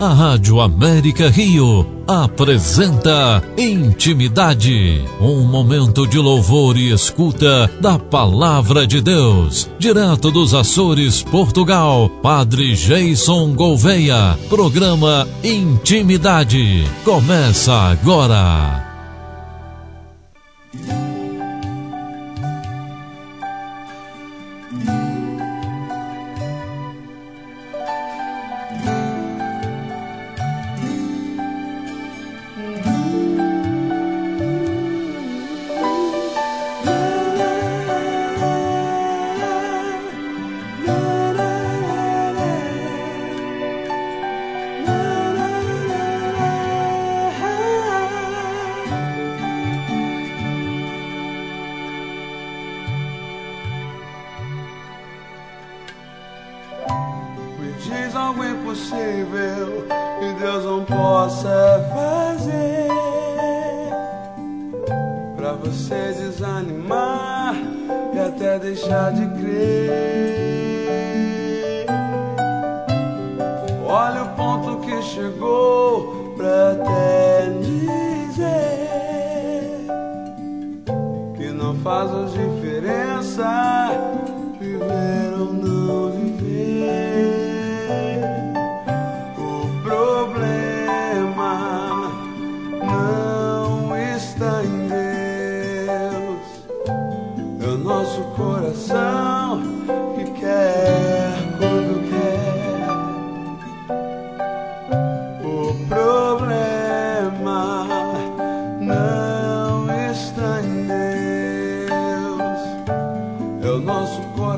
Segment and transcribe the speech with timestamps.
[0.00, 9.00] a Rádio América Rio apresenta Intimidade, um momento de louvor e escuta da palavra de
[9.00, 12.08] Deus, direto dos Açores, Portugal.
[12.22, 16.84] Padre Jason Gouveia, programa Intimidade.
[17.04, 18.85] Começa agora.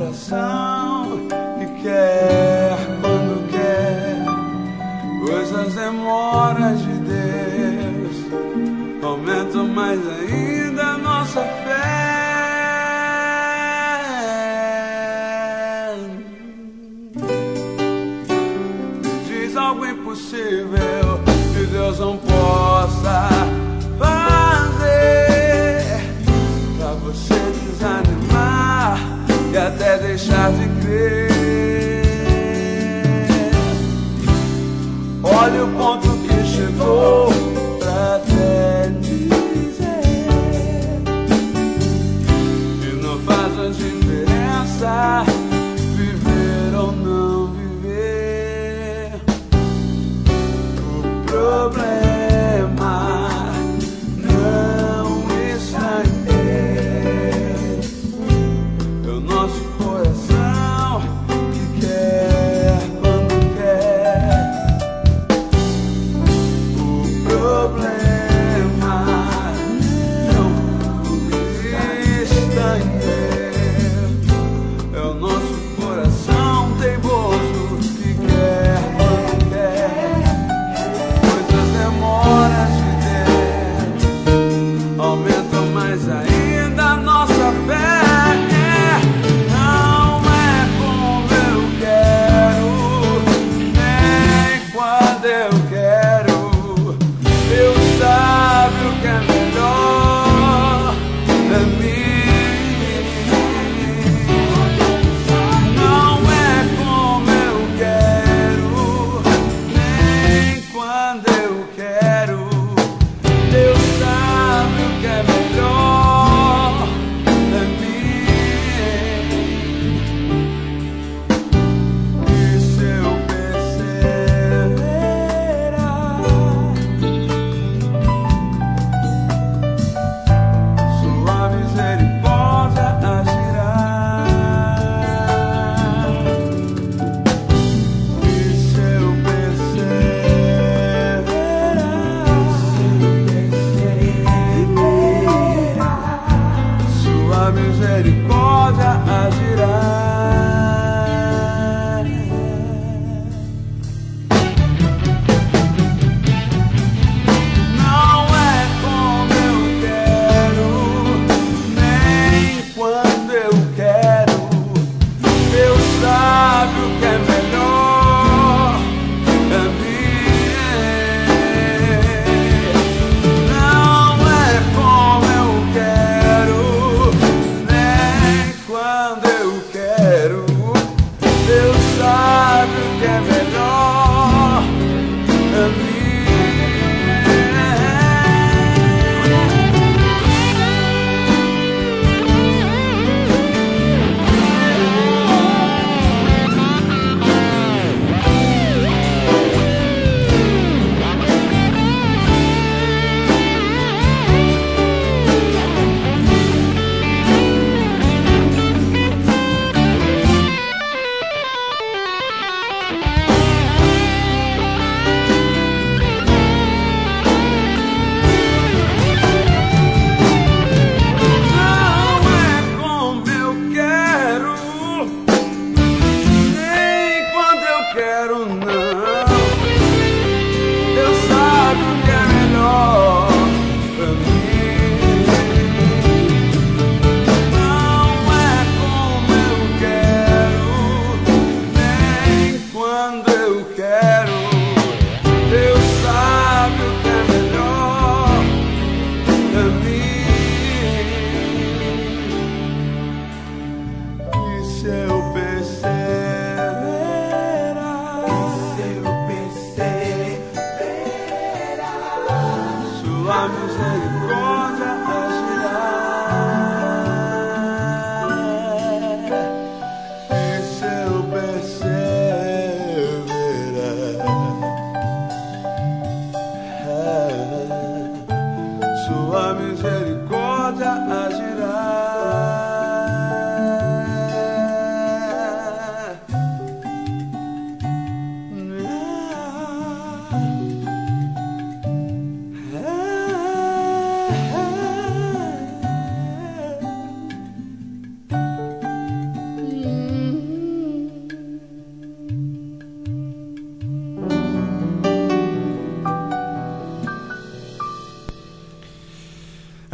[0.08, 1.28] coração
[1.60, 4.24] e quer quando quer.
[5.26, 8.16] Coisas demoras de Deus.
[9.02, 11.98] Aumentam mais ainda a nossa fé.
[19.26, 21.20] Diz algo impossível
[21.54, 23.28] que Deus não possa
[23.98, 24.88] fazer.
[26.78, 29.18] Pra você desanimar
[29.52, 29.87] e até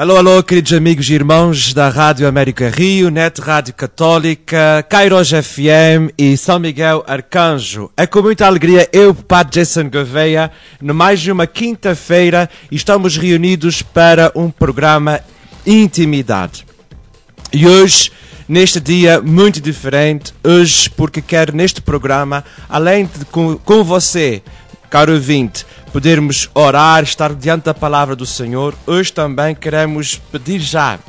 [0.05, 6.13] Alô, alô, queridos amigos e irmãos da Rádio América Rio, Net Rádio Católica, Kairos FM
[6.19, 7.91] e São Miguel Arcanjo.
[7.97, 13.81] É com muita alegria eu, Padre Jason Gouveia, no mais de uma quinta-feira, estamos reunidos
[13.81, 15.21] para um programa
[15.67, 16.67] Intimidade.
[17.51, 18.13] E hoje,
[18.47, 24.43] neste dia muito diferente, hoje porque quero neste programa, além de com, com você,
[24.95, 31.01] caro ouvinte, podermos orar, estar diante da palavra do Senhor, hoje também queremos pedir já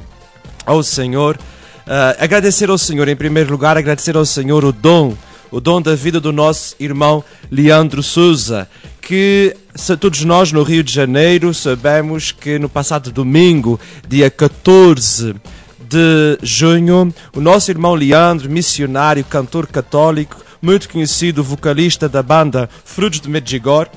[0.65, 5.15] ao Senhor, uh, agradecer ao Senhor, em primeiro lugar, agradecer ao Senhor o dom,
[5.51, 8.67] o dom da vida do nosso irmão Leandro Souza,
[8.99, 9.55] que
[9.99, 15.35] todos nós no Rio de Janeiro sabemos que no passado domingo, dia 14
[15.87, 23.21] de junho, o nosso irmão Leandro, missionário, cantor católico, muito conhecido, vocalista da banda Frutos
[23.21, 23.91] de Medjugorje,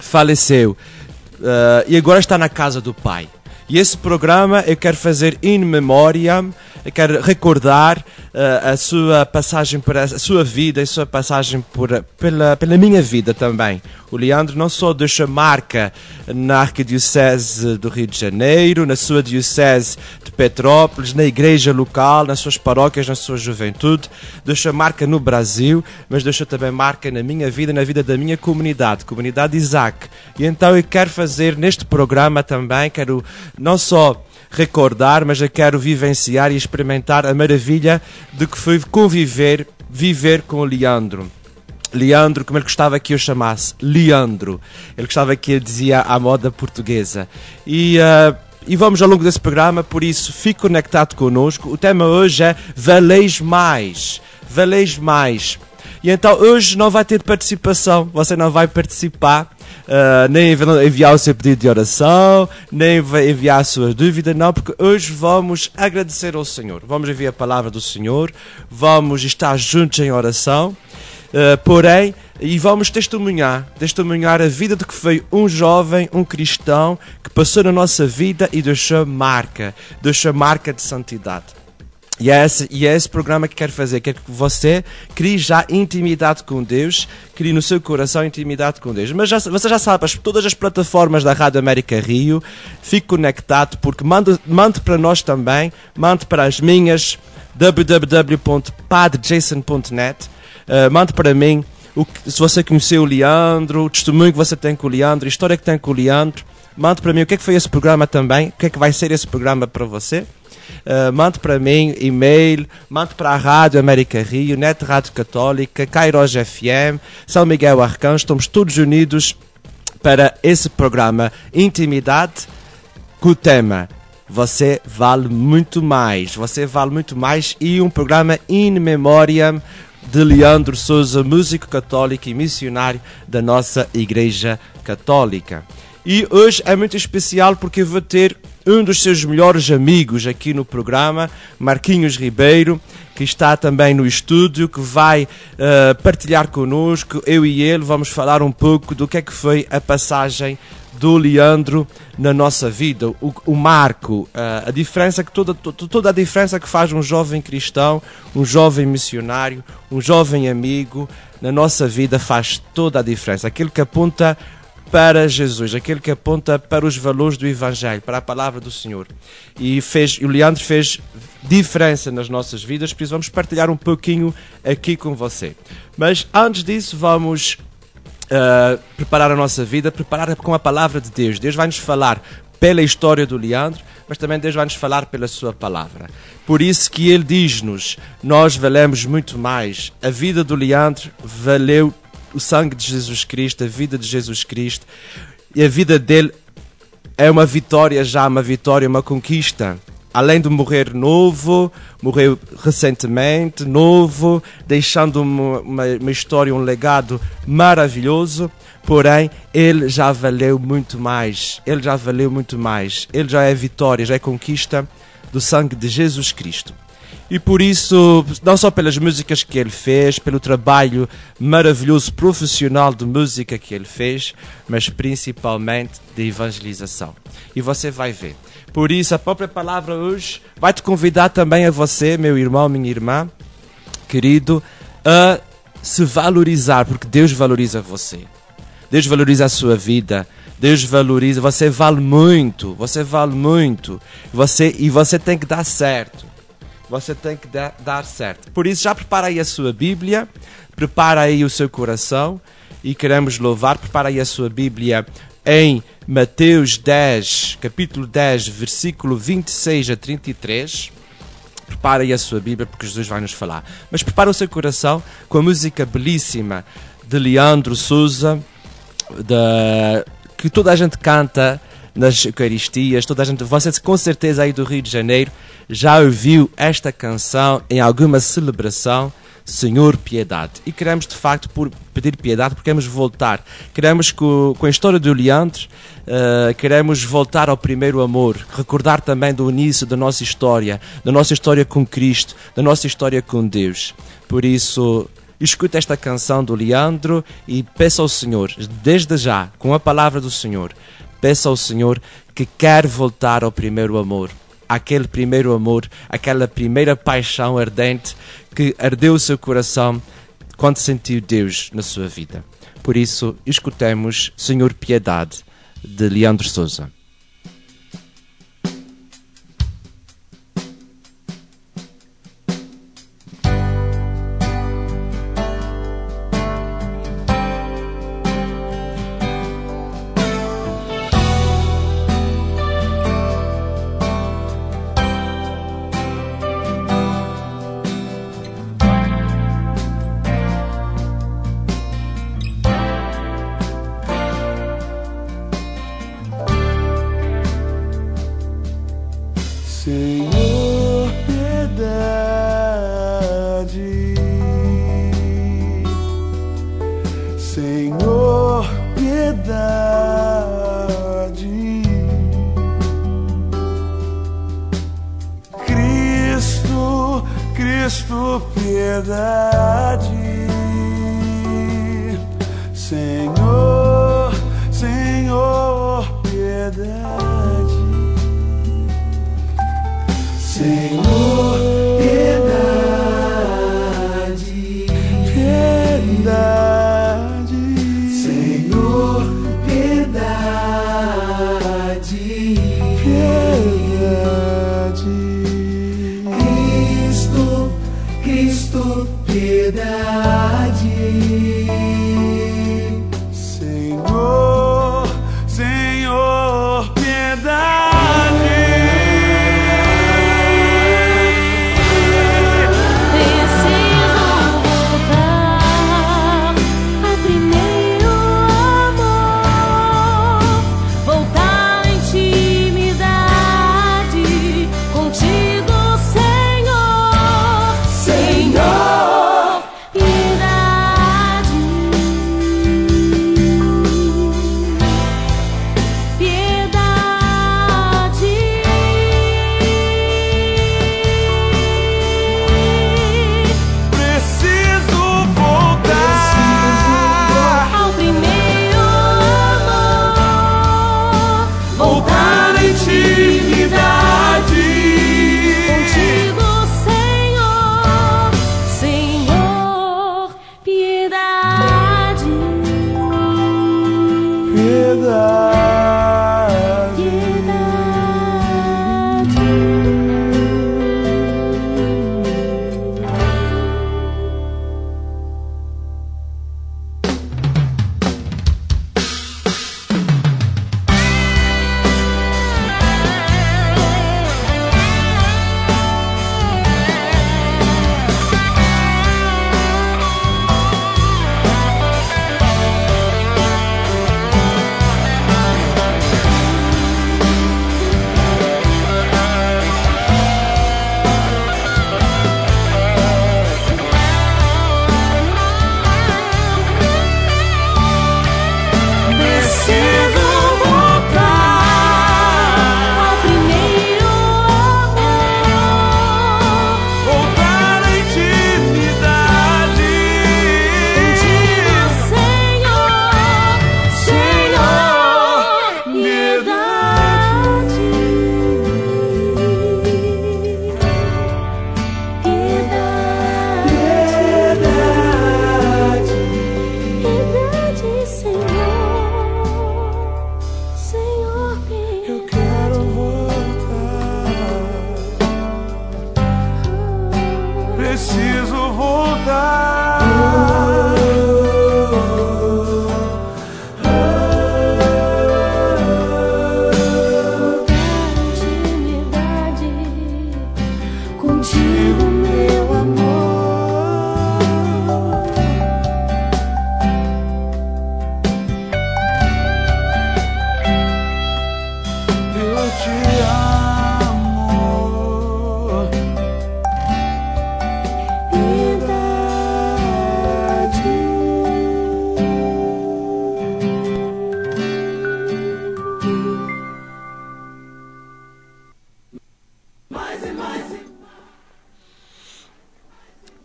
[0.00, 3.28] faleceu uh, e agora está na casa do pai.
[3.68, 6.52] E esse programa eu quero fazer in memoriam,
[6.82, 12.02] eu quero recordar uh, a sua passagem por a sua vida e sua passagem por,
[12.18, 13.82] pela, pela minha vida também.
[14.10, 15.92] O Leandro não só deixa marca
[16.26, 19.98] na Arquidiocese do Rio de Janeiro, na sua Diocese
[20.42, 24.10] Petrópolis, na igreja local, nas suas paróquias, na sua juventude,
[24.44, 28.36] deixa marca no Brasil, mas deixa também marca na minha vida, na vida da minha
[28.36, 30.08] comunidade, comunidade Isaac.
[30.36, 33.24] E então eu quero fazer neste programa também, quero
[33.56, 34.20] não só
[34.50, 40.56] recordar, mas eu quero vivenciar e experimentar a maravilha de que foi conviver, viver com
[40.56, 41.30] o Leandro.
[41.94, 44.60] Leandro, como ele gostava que eu chamasse, Leandro.
[44.98, 47.28] Ele gostava que eu dizia à moda portuguesa.
[47.64, 51.68] E, uh, e vamos ao longo desse programa, por isso fique conectado connosco.
[51.70, 54.20] O tema hoje é Valeis Mais.
[54.48, 55.58] Valeis Mais.
[56.02, 59.48] E então hoje não vai ter participação, você não vai participar,
[59.86, 64.74] uh, nem enviar o seu pedido de oração, nem enviar a sua dúvida, não, porque
[64.82, 66.82] hoje vamos agradecer ao Senhor.
[66.84, 68.32] Vamos ouvir a palavra do Senhor,
[68.68, 70.76] vamos estar juntos em oração.
[71.28, 76.98] Uh, porém, e vamos testemunhar, testemunhar a vida de que foi um jovem, um cristão,
[77.22, 79.72] que passou na nossa vida e deixou marca,
[80.02, 81.44] deixou marca de santidade.
[82.18, 84.00] E é, esse, e é esse programa que quero fazer.
[84.00, 84.84] Quero que você
[85.14, 89.10] crie já intimidade com Deus, crie no seu coração intimidade com Deus.
[89.12, 92.42] Mas já, você já sabe, as, todas as plataformas da Rádio América Rio,
[92.82, 97.18] fique conectado, porque mande, mande para nós também, mande para as minhas
[97.54, 100.32] www.padjason.net
[100.62, 104.74] Uh, mande para mim o, se você conheceu o Leandro, o testemunho que você tem
[104.74, 106.44] com o Leandro, a história que tem com o Leandro.
[106.76, 108.78] Mande para mim o que é que foi esse programa também, o que é que
[108.78, 110.26] vai ser esse programa para você.
[110.86, 116.32] Uh, mande para mim e-mail, mande para a Rádio América Rio, Net Rádio Católica, Kairos
[116.32, 119.36] FM, São Miguel Arcanjo, estamos todos unidos
[120.02, 122.48] para esse programa Intimidade
[123.20, 123.88] com o tema
[124.28, 129.60] Você vale muito mais, você vale muito mais e um programa in memoriam
[130.10, 135.64] de Leandro Souza, músico católico e missionário da nossa Igreja Católica.
[136.04, 140.64] E hoje é muito especial porque vou ter um dos seus melhores amigos aqui no
[140.64, 142.80] programa, Marquinhos Ribeiro,
[143.14, 147.22] que está também no estúdio, que vai uh, partilhar connosco.
[147.26, 150.58] Eu e ele vamos falar um pouco do que é que foi a passagem
[151.02, 151.84] do Leandro
[152.16, 156.68] na nossa vida, o, o marco, a, a diferença que toda, toda a diferença que
[156.68, 158.00] faz um jovem cristão,
[158.36, 161.08] um jovem missionário, um jovem amigo
[161.40, 163.48] na nossa vida faz toda a diferença.
[163.48, 164.38] Aquilo que aponta
[164.92, 169.08] para Jesus, aquele que aponta para os valores do Evangelho, para a palavra do Senhor.
[169.58, 171.00] E fez, o Leandro fez
[171.42, 174.32] diferença nas nossas vidas, por isso vamos partilhar um pouquinho
[174.62, 175.56] aqui com você.
[175.96, 177.58] Mas antes disso, vamos
[178.32, 181.38] uh, preparar a nossa vida, preparar com a palavra de Deus.
[181.38, 182.22] Deus vai nos falar
[182.58, 186.08] pela história do Leandro, mas também Deus vai nos falar pela sua palavra.
[186.46, 189.92] Por isso que ele diz-nos, nós valemos muito mais.
[190.02, 191.92] A vida do Leandro valeu
[192.32, 194.86] o sangue de Jesus Cristo, a vida de Jesus Cristo.
[195.54, 196.32] E a vida dele
[197.18, 199.78] é uma vitória já, uma vitória, uma conquista
[200.12, 208.50] além de morrer novo, morreu recentemente, novo, deixando uma, uma, uma, história, um legado maravilhoso.
[208.84, 211.62] Porém, ele já valeu muito mais.
[211.64, 213.08] Ele já valeu muito mais.
[213.12, 214.86] Ele já é vitória, já é conquista
[215.32, 216.74] do sangue de Jesus Cristo.
[217.30, 221.08] E por isso, não só pelas músicas que ele fez, pelo trabalho
[221.40, 224.34] maravilhoso profissional de música que ele fez,
[224.68, 227.14] mas principalmente de evangelização.
[227.56, 228.36] E você vai ver.
[228.72, 232.88] Por isso, a própria palavra hoje vai te convidar também a você, meu irmão, minha
[232.88, 233.28] irmã,
[234.08, 234.62] querido,
[235.04, 235.38] a
[235.82, 238.20] se valorizar, porque Deus valoriza você.
[238.90, 240.26] Deus valoriza a sua vida.
[240.58, 244.00] Deus valoriza, você vale muito, você vale muito.
[244.32, 246.24] Você, e você tem que dar certo.
[246.88, 248.50] Você tem que dar, dar certo.
[248.52, 250.28] Por isso, já prepara aí a sua Bíblia,
[250.76, 252.40] prepara aí o seu coração
[252.84, 253.76] e queremos louvar.
[253.76, 255.04] Prepara aí a sua Bíblia
[255.44, 260.92] em Mateus 10, capítulo 10, versículo 26 a 33.
[261.66, 263.64] Prepara aí a sua Bíblia porque Jesus vai nos falar.
[263.90, 266.64] Mas prepara o seu coração com a música belíssima
[267.06, 268.38] de Leandro Souza,
[269.10, 270.04] de,
[270.36, 271.60] que toda a gente canta
[271.94, 275.30] nas Eucaristias, toda a gente, você com certeza aí do Rio de Janeiro
[275.68, 279.12] já ouviu esta canção em alguma celebração,
[279.44, 280.60] Senhor Piedade.
[280.64, 283.44] E queremos de facto por pedir piedade porque queremos voltar.
[283.74, 285.66] Queremos com, com a história do Leandro,
[286.06, 291.32] uh, queremos voltar ao primeiro amor, recordar também do início da nossa história, da nossa
[291.34, 293.94] história com Cristo, da nossa história com Deus.
[294.28, 295.08] Por isso,
[295.40, 298.50] escute esta canção do Leandro e peça ao Senhor,
[298.82, 300.72] desde já, com a palavra do Senhor,
[301.20, 302.00] peça ao Senhor
[302.34, 304.30] que quer voltar ao primeiro amor.
[304.68, 308.16] Aquele primeiro amor, aquela primeira paixão ardente
[308.54, 310.00] que ardeu o seu coração
[310.56, 312.44] quando sentiu Deus na sua vida.
[312.82, 315.44] Por isso, escutemos Senhor Piedade,
[315.84, 316.90] de Leandro Souza.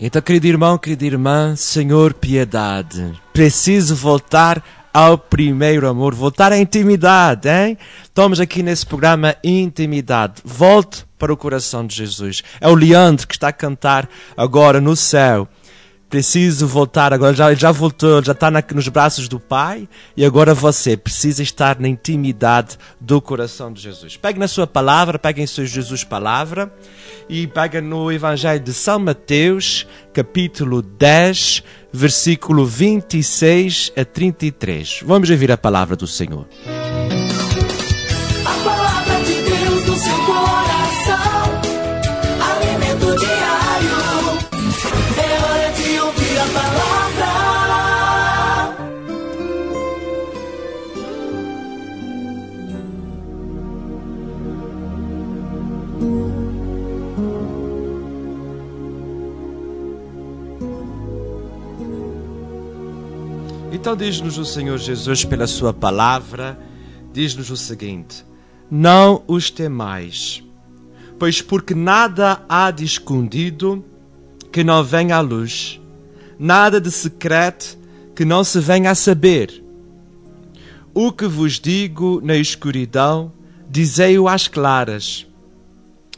[0.08, 3.12] Então, querido irmão, querida irmã, Senhor, piedade.
[3.34, 7.78] Preciso voltar ao primeiro amor, voltar à intimidade, hein?
[8.06, 10.36] Estamos aqui nesse programa Intimidade.
[10.46, 12.42] Volte para o coração de Jesus.
[12.62, 15.46] É o Leandro que está a cantar agora no céu
[16.10, 20.96] preciso voltar agora, já, já voltou, já está nos braços do Pai e agora você
[20.96, 24.16] precisa estar na intimidade do coração de Jesus.
[24.18, 26.72] Pegue na sua palavra, pegue em seu Jesus palavra
[27.28, 35.02] e pegue no Evangelho de São Mateus, capítulo 10, versículo 26 a 33.
[35.06, 36.48] Vamos ouvir a palavra do Senhor.
[63.80, 66.58] Então diz-nos o Senhor Jesus pela sua palavra,
[67.14, 68.26] diz-nos o seguinte:
[68.72, 70.44] Não os temais,
[71.20, 73.86] pois porque nada há de escondido
[74.52, 75.80] que não venha à luz,
[76.40, 77.78] nada de secreto
[78.16, 79.64] que não se venha a saber.
[80.92, 83.32] O que vos digo na escuridão,
[83.70, 85.28] dizei-o às claras.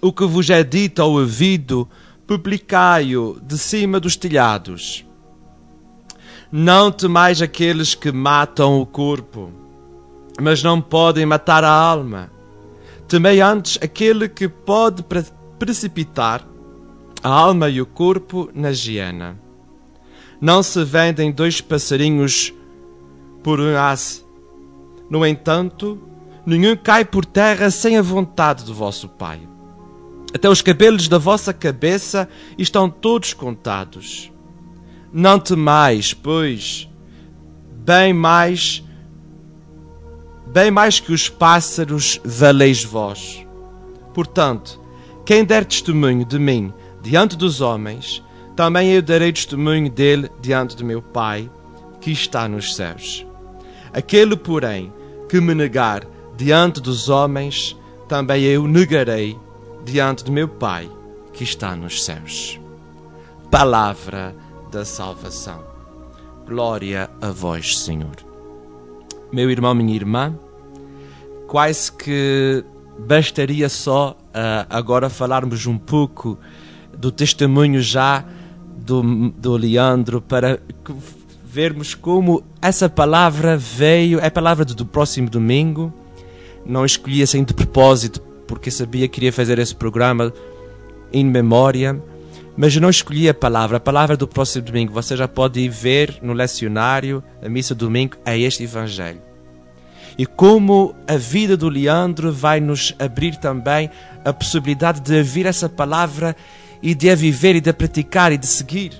[0.02, 1.90] O que vos é dito ao ouvido,
[2.26, 5.09] publicai-o de cima dos telhados.
[6.52, 9.52] Não temais aqueles que matam o corpo,
[10.42, 12.32] mas não podem matar a alma.
[13.08, 15.06] Temei antes aquele que pode
[15.60, 16.44] precipitar
[17.22, 19.40] a alma e o corpo na hiena.
[20.42, 22.52] Não se vendem dois passarinhos
[23.44, 24.26] por um asse.
[25.08, 26.02] No entanto,
[26.48, 29.40] nenhum cai por terra sem a vontade do vosso Pai.
[30.34, 34.32] Até os cabelos da vossa cabeça estão todos contados.
[35.12, 36.88] Não temais, pois,
[37.84, 38.84] bem mais,
[40.48, 43.46] bem mais que os pássaros valeis vós.
[44.14, 44.80] Portanto,
[45.26, 48.24] quem der testemunho de mim diante dos homens,
[48.56, 51.50] também eu darei testemunho dele diante de meu Pai,
[52.00, 53.26] que está nos céus.
[53.94, 54.94] Aquele, porém,
[55.28, 56.06] que me negar
[56.38, 57.76] diante dos homens,
[58.08, 59.38] também eu negarei
[59.84, 60.90] diante de meu Pai,
[61.34, 62.60] que está nos céus.
[63.50, 64.36] Palavra
[64.72, 65.64] da salvação.
[66.46, 68.16] Glória a vós, Senhor.
[69.32, 70.38] Meu irmão, minha irmã,
[71.48, 72.64] quase que
[72.98, 76.38] bastaria só uh, agora falarmos um pouco
[76.98, 78.26] do testemunho já
[78.78, 80.60] do, do Leandro para
[81.44, 85.94] vermos como essa palavra veio, é a palavra do, do próximo domingo.
[86.66, 90.34] Não escolhi assim de propósito porque sabia que queria fazer esse programa
[91.14, 92.02] em memória
[92.60, 93.78] mas eu não escolhi a palavra.
[93.78, 97.86] A palavra do próximo domingo, você já pode ir ver no lecionário, a missa do
[97.86, 99.22] domingo, é este Evangelho.
[100.18, 103.90] E como a vida do Leandro vai nos abrir também
[104.26, 106.36] a possibilidade de ouvir essa palavra
[106.84, 108.92] e de a viver e de a praticar e de seguir.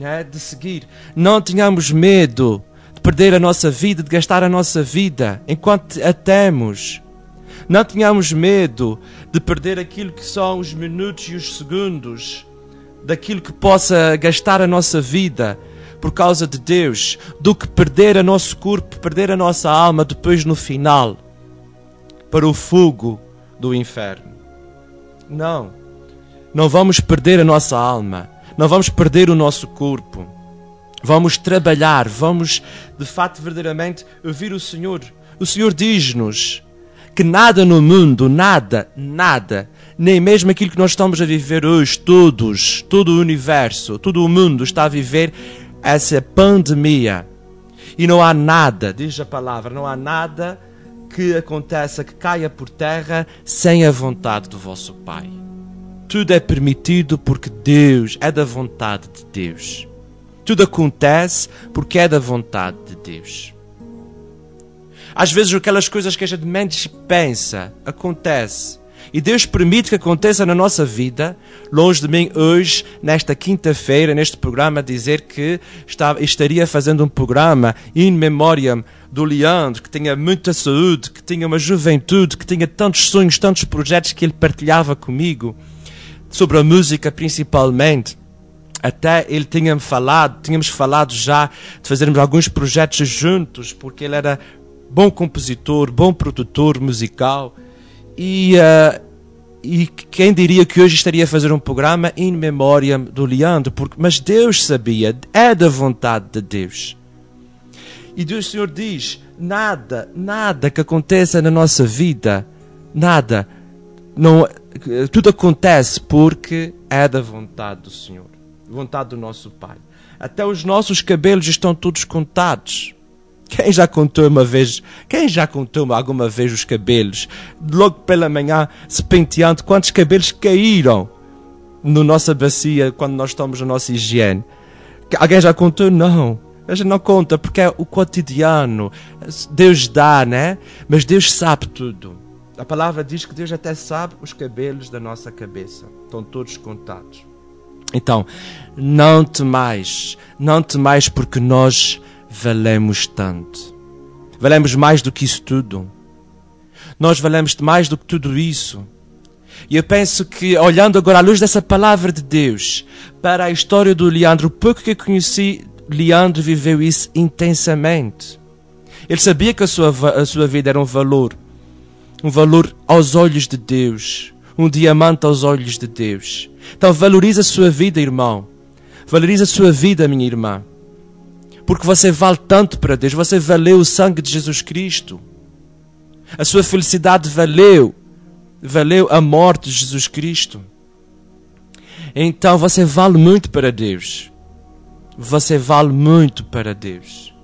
[0.00, 0.24] É?
[0.24, 0.84] De seguir.
[1.14, 6.14] Não tenhamos medo de perder a nossa vida, de gastar a nossa vida enquanto a
[6.14, 7.02] temos
[7.68, 8.98] não tenhamos medo
[9.32, 12.46] de perder aquilo que são os minutos e os segundos,
[13.04, 15.58] daquilo que possa gastar a nossa vida
[16.00, 20.44] por causa de Deus, do que perder o nosso corpo, perder a nossa alma depois
[20.44, 21.16] no final
[22.30, 23.20] para o fogo
[23.58, 24.34] do inferno.
[25.28, 25.72] Não.
[26.52, 30.26] Não vamos perder a nossa alma, não vamos perder o nosso corpo.
[31.02, 32.62] Vamos trabalhar, vamos
[32.98, 35.00] de fato verdadeiramente ouvir o Senhor.
[35.38, 36.62] O Senhor diz-nos
[37.16, 41.98] que nada no mundo, nada, nada, nem mesmo aquilo que nós estamos a viver hoje,
[41.98, 45.32] todos, todo o universo, todo o mundo está a viver
[45.82, 47.26] essa pandemia.
[47.96, 50.60] E não há nada, diz a palavra, não há nada
[51.08, 55.30] que aconteça, que caia por terra sem a vontade do vosso Pai.
[56.06, 59.88] Tudo é permitido porque Deus é da vontade de Deus.
[60.44, 63.55] Tudo acontece porque é da vontade de Deus.
[65.16, 66.44] Às vezes aquelas coisas que a gente
[67.08, 68.78] pensa acontece.
[69.14, 71.34] E Deus permite que aconteça na nossa vida.
[71.72, 77.74] Longe de mim hoje, nesta quinta-feira, neste programa, dizer que estava, estaria fazendo um programa
[77.94, 83.08] in memoriam do Leandro, que tinha muita saúde, que tinha uma juventude, que tinha tantos
[83.08, 85.56] sonhos, tantos projetos que ele partilhava comigo,
[86.28, 88.18] sobre a música principalmente.
[88.82, 91.46] Até ele tinha falado, tínhamos falado já
[91.82, 94.38] de fazermos alguns projetos juntos, porque ele era
[94.90, 97.54] bom compositor, bom produtor musical
[98.16, 99.00] e, uh,
[99.62, 103.96] e quem diria que hoje estaria a fazer um programa in memória do Leandro, porque,
[103.98, 106.96] mas Deus sabia, é da vontade de Deus.
[108.16, 112.46] E Deus Senhor diz: nada, nada que aconteça na nossa vida,
[112.94, 113.46] nada,
[114.16, 114.48] não,
[115.12, 118.26] tudo acontece porque é da vontade do Senhor,
[118.68, 119.76] vontade do nosso Pai.
[120.18, 122.94] Até os nossos cabelos estão todos contados.
[123.48, 127.28] Quem já contou uma vez, quem já contou alguma vez os cabelos?
[127.72, 131.08] Logo pela manhã, se penteando, quantos cabelos caíram
[131.82, 134.44] na nossa bacia quando nós estamos na nossa higiene?
[135.16, 135.90] Alguém já contou?
[135.90, 136.40] Não.
[136.66, 138.90] A gente não conta porque é o cotidiano.
[139.52, 140.58] Deus dá, né?
[140.88, 142.18] Mas Deus sabe tudo.
[142.58, 145.86] A palavra diz que Deus até sabe os cabelos da nossa cabeça.
[146.04, 147.24] Estão todos contados.
[147.94, 148.26] Então,
[148.76, 152.00] não temais, não temais porque nós
[152.42, 153.74] valemos tanto.
[154.38, 155.90] Valemos mais do que isso tudo.
[156.98, 158.86] Nós valemos mais do que tudo isso.
[159.70, 162.84] E eu penso que, olhando agora à luz dessa palavra de Deus,
[163.22, 168.38] para a história do Leandro, o pouco que eu conheci, Leandro viveu isso intensamente.
[169.08, 171.32] Ele sabia que a sua, a sua vida era um valor,
[172.22, 176.50] um valor aos olhos de Deus, um diamante aos olhos de Deus.
[176.76, 178.46] Então valorize a sua vida, irmão.
[179.06, 180.62] Valorize a sua vida, minha irmã
[181.66, 185.20] porque você vale tanto para Deus, você valeu o sangue de Jesus Cristo.
[186.38, 187.94] A sua felicidade valeu,
[188.62, 190.60] valeu a morte de Jesus Cristo.
[192.14, 194.32] Então você vale muito para Deus.
[195.18, 197.34] Você vale muito para Deus.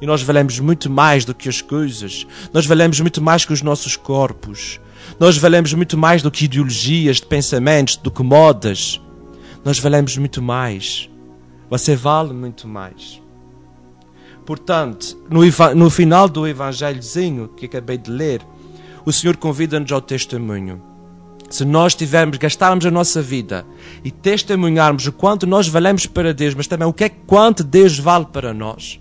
[0.00, 2.26] E nós valemos muito mais do que as coisas.
[2.52, 4.80] Nós valemos muito mais que os nossos corpos.
[5.18, 9.00] Nós valemos muito mais do que ideologias de pensamentos, do que modas.
[9.64, 11.08] Nós valemos muito mais.
[11.70, 13.23] Você vale muito mais.
[14.44, 15.40] Portanto, no,
[15.74, 18.42] no final do evangelhozinho que acabei de ler,
[19.04, 20.80] o Senhor convida-nos ao testemunho.
[21.48, 23.64] Se nós tivermos, gastarmos a nossa vida
[24.02, 27.98] e testemunharmos o quanto nós valemos para Deus, mas também o que é quanto Deus
[27.98, 29.00] vale para nós,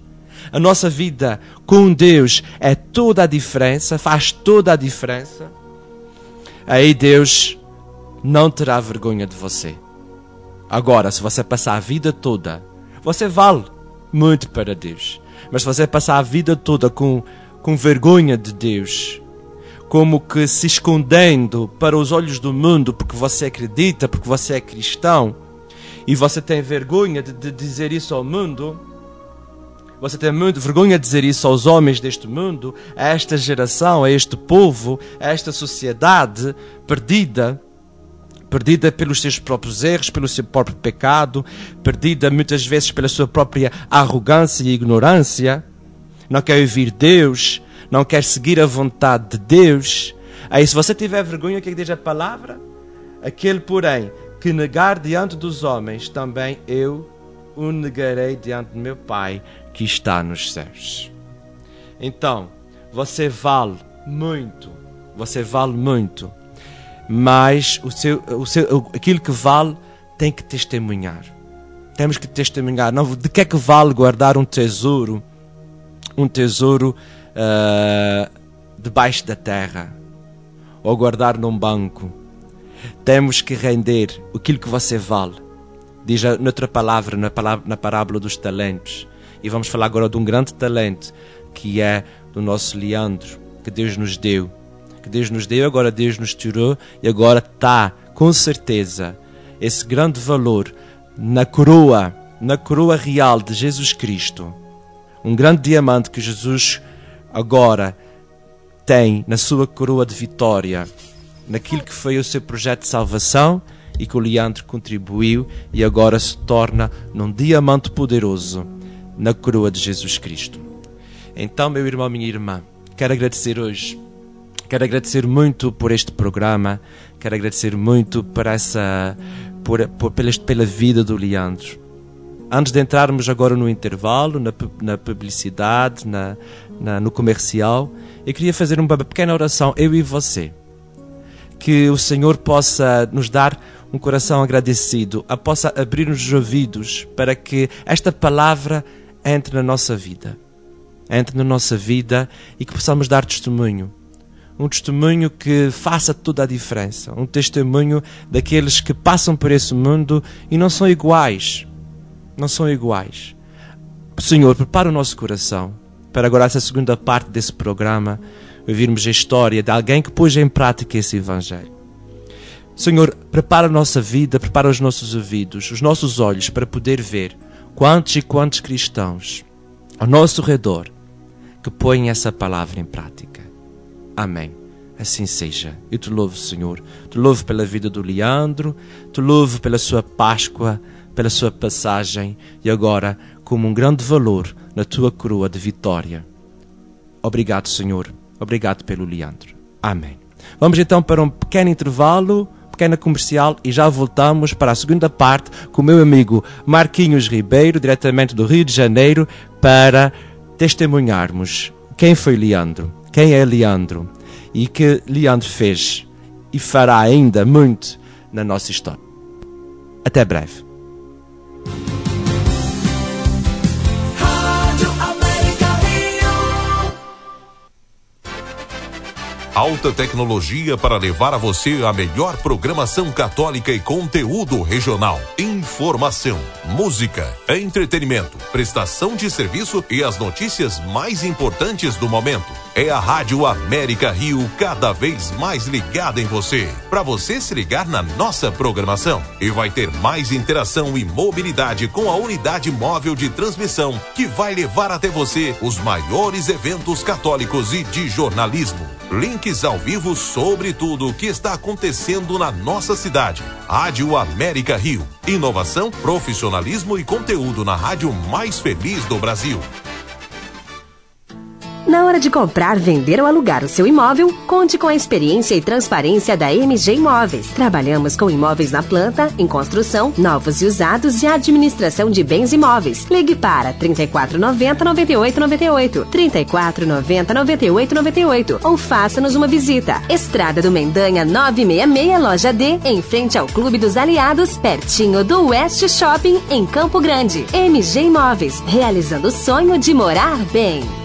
[0.52, 5.52] a nossa vida com Deus é toda a diferença, faz toda a diferença,
[6.68, 7.58] aí Deus
[8.24, 9.76] não terá vergonha de você.
[10.70, 12.64] Agora, se você passar a vida toda,
[13.02, 13.66] você vale
[14.12, 15.20] muito para Deus.
[15.54, 17.22] Mas se você passar a vida toda com,
[17.62, 19.22] com vergonha de Deus,
[19.88, 24.60] como que se escondendo para os olhos do mundo porque você acredita, porque você é
[24.60, 25.36] cristão,
[26.08, 28.80] e você tem vergonha de, de dizer isso ao mundo,
[30.02, 34.10] você tem muito vergonha de dizer isso aos homens deste mundo, a esta geração, a
[34.10, 36.56] este povo, a esta sociedade
[36.88, 37.62] perdida,
[38.54, 41.44] perdida pelos seus próprios erros, pelo seu próprio pecado,
[41.82, 45.66] perdida muitas vezes pela sua própria arrogância e ignorância,
[46.30, 50.14] não quer ouvir Deus, não quer seguir a vontade de Deus.
[50.52, 52.60] Aí, se você tiver vergonha, o que, é que diz a palavra?
[53.24, 57.10] Aquele, porém, que negar diante dos homens, também eu
[57.56, 59.42] o negarei diante do meu Pai
[59.74, 61.12] que está nos céus.
[62.00, 62.52] Então,
[62.92, 64.70] você vale muito,
[65.18, 66.32] você vale muito
[67.16, 69.78] mas o seu, o seu, aquilo que vale
[70.18, 71.24] tem que testemunhar.
[71.96, 72.92] Temos que testemunhar.
[72.92, 75.22] Não, de que é que vale guardar um tesouro,
[76.18, 76.96] um tesouro
[77.36, 78.32] uh,
[78.80, 79.96] debaixo da terra,
[80.82, 82.12] ou guardar num banco?
[83.06, 85.36] Temos que render aquilo que você vale.
[86.04, 89.08] Diz noutra palavra, na, palavra, na parábola dos talentos.
[89.44, 91.14] E vamos falar agora de um grande talento
[91.54, 94.50] que é do nosso Leandro, que Deus nos deu
[95.04, 99.18] que Deus nos deu, agora Deus nos tirou e agora está, com certeza,
[99.60, 100.74] esse grande valor
[101.18, 104.54] na coroa, na coroa real de Jesus Cristo.
[105.24, 106.82] Um grande diamante que Jesus
[107.34, 107.96] agora
[108.86, 110.88] tem na sua coroa de vitória,
[111.48, 113.62] naquilo que foi o seu projeto de salvação
[114.00, 118.66] e que o Leandro contribuiu e agora se torna num diamante poderoso
[119.18, 120.60] na coroa de Jesus Cristo.
[121.36, 122.62] Então, meu irmão, minha irmã,
[122.96, 124.03] quero agradecer hoje
[124.74, 126.82] Quero agradecer muito por este programa,
[127.20, 129.16] quero agradecer muito por essa,
[129.64, 131.80] por, por, pela, pela vida do Leandro.
[132.52, 136.36] Antes de entrarmos agora no intervalo, na, na publicidade, na,
[136.82, 137.94] na, no comercial,
[138.26, 140.52] eu queria fazer uma pequena oração, eu e você.
[141.60, 143.56] Que o Senhor possa nos dar
[143.94, 148.84] um coração agradecido, a possa abrir-nos os ouvidos para que esta palavra
[149.24, 150.36] entre na nossa vida.
[151.08, 152.28] Entre na nossa vida
[152.60, 153.94] e que possamos dar testemunho
[154.58, 160.24] um testemunho que faça toda a diferença, um testemunho daqueles que passam por esse mundo
[160.50, 161.68] e não são iguais.
[162.38, 163.36] Não são iguais.
[164.18, 165.74] Senhor, prepara o nosso coração
[166.12, 168.20] para agora essa segunda parte desse programa
[168.68, 171.74] ouvirmos a história de alguém que pôs em prática esse evangelho.
[172.76, 177.38] Senhor, prepara a nossa vida, prepara os nossos ouvidos, os nossos olhos para poder ver
[177.76, 179.44] quantos e quantos cristãos
[180.00, 180.88] ao nosso redor
[181.62, 183.33] que põem essa palavra em prática.
[184.16, 184.52] Amém.
[184.98, 185.78] Assim seja.
[185.92, 186.82] Eu te louvo, Senhor.
[187.10, 188.76] Te louvo pela vida do Leandro,
[189.12, 190.80] te louvo pela sua Páscoa,
[191.16, 196.26] pela sua passagem e agora como um grande valor na tua coroa de vitória.
[197.22, 198.14] Obrigado, Senhor.
[198.40, 199.56] Obrigado pelo Leandro.
[199.82, 200.20] Amém.
[200.60, 205.50] Vamos então para um pequeno intervalo, pequena comercial e já voltamos para a segunda parte
[205.72, 209.28] com o meu amigo Marquinhos Ribeiro, diretamente do Rio de Janeiro,
[209.62, 210.12] para
[210.58, 214.10] testemunharmos quem foi Leandro, quem é Leandro
[214.54, 216.08] e que Leandro fez
[216.52, 218.00] e fará ainda muito
[218.32, 219.00] na nossa história.
[220.04, 220.63] Até breve.
[229.56, 235.22] Alta tecnologia para levar a você a melhor programação católica e conteúdo regional.
[235.38, 236.40] Informação,
[236.70, 242.52] música, entretenimento, prestação de serviço e as notícias mais importantes do momento.
[242.74, 246.68] É a Rádio América Rio cada vez mais ligada em você.
[246.90, 249.22] Para você se ligar na nossa programação.
[249.40, 254.56] E vai ter mais interação e mobilidade com a unidade móvel de transmissão que vai
[254.56, 258.84] levar até você os maiores eventos católicos e de jornalismo.
[259.44, 263.44] Ao vivo sobre tudo o que está acontecendo na nossa cidade.
[263.68, 265.06] Rádio América Rio.
[265.28, 269.60] Inovação, profissionalismo e conteúdo na rádio mais feliz do Brasil.
[271.94, 275.62] Na hora de comprar, vender ou alugar o seu imóvel, conte com a experiência e
[275.62, 277.50] transparência da MG Imóveis.
[277.50, 283.06] Trabalhamos com imóveis na planta, em construção, novos e usados e administração de bens imóveis.
[283.12, 290.02] Ligue para 3490 9898, 3490 9898 ou faça-nos uma visita.
[290.10, 295.88] Estrada do Mendanha 966, loja D, em frente ao Clube dos Aliados, pertinho do West
[295.88, 297.46] Shopping, em Campo Grande.
[297.54, 301.03] MG Imóveis, realizando o sonho de morar bem.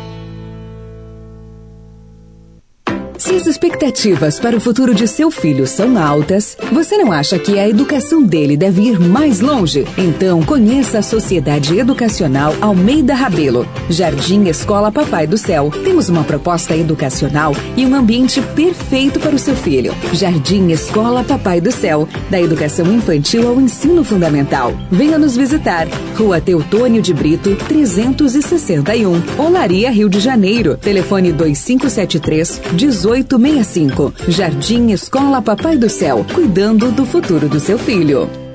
[3.29, 7.59] Se as expectativas para o futuro de seu filho são altas, você não acha que
[7.59, 9.85] a educação dele deve ir mais longe?
[9.99, 15.71] Então conheça a Sociedade Educacional Almeida Rabelo, Jardim Escola Papai do Céu.
[15.85, 19.95] Temos uma proposta educacional e um ambiente perfeito para o seu filho.
[20.15, 24.73] Jardim Escola Papai do Céu, da educação infantil ao ensino fundamental.
[24.91, 25.87] Venha nos visitar.
[26.17, 30.79] Rua Teutônio de Brito, 361, Olaria, Rio de Janeiro.
[30.79, 34.15] Telefone 2573 18 1865.
[34.29, 38.48] Jardim Escola Papai do Céu, cuidando do futuro do seu filho.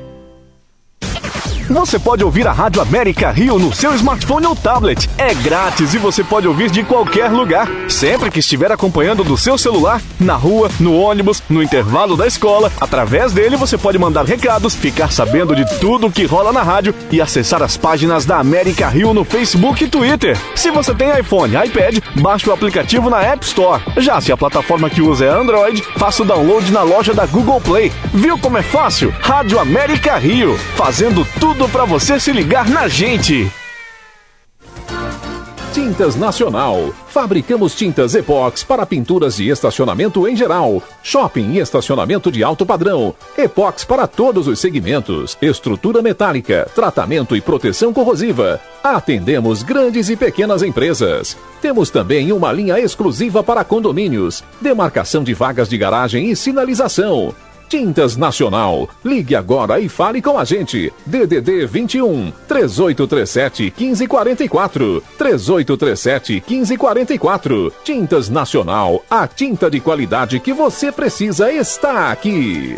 [1.73, 5.09] Você pode ouvir a Rádio América Rio no seu smartphone ou tablet.
[5.17, 9.57] É grátis e você pode ouvir de qualquer lugar, sempre que estiver acompanhando do seu
[9.57, 12.71] celular, na rua, no ônibus, no intervalo da escola.
[12.79, 16.93] Através dele você pode mandar recados, ficar sabendo de tudo o que rola na rádio
[17.11, 20.37] e acessar as páginas da América Rio no Facebook e Twitter.
[20.55, 23.81] Se você tem iPhone, iPad, baixe o aplicativo na App Store.
[23.97, 27.59] Já se a plataforma que usa é Android, faça o download na loja da Google
[27.59, 27.91] Play.
[28.13, 29.11] Viu como é fácil?
[29.19, 33.49] Rádio América Rio, fazendo tudo tudo para você se ligar na gente.
[35.73, 36.93] Tintas Nacional.
[37.07, 40.83] Fabricamos tintas epox para pinturas de estacionamento em geral.
[41.01, 43.15] Shopping e estacionamento de alto padrão.
[43.37, 45.37] Epox para todos os segmentos.
[45.41, 48.59] Estrutura metálica, tratamento e proteção corrosiva.
[48.83, 51.37] Atendemos grandes e pequenas empresas.
[51.61, 57.33] Temos também uma linha exclusiva para condomínios, demarcação de vagas de garagem e sinalização.
[57.73, 58.87] Tintas Nacional.
[59.03, 60.93] Ligue agora e fale com a gente.
[61.07, 65.03] DDD 21 3837 1544.
[65.17, 67.73] 3837 1544.
[67.83, 69.03] Tintas Nacional.
[69.09, 72.75] A tinta de qualidade que você precisa está aqui.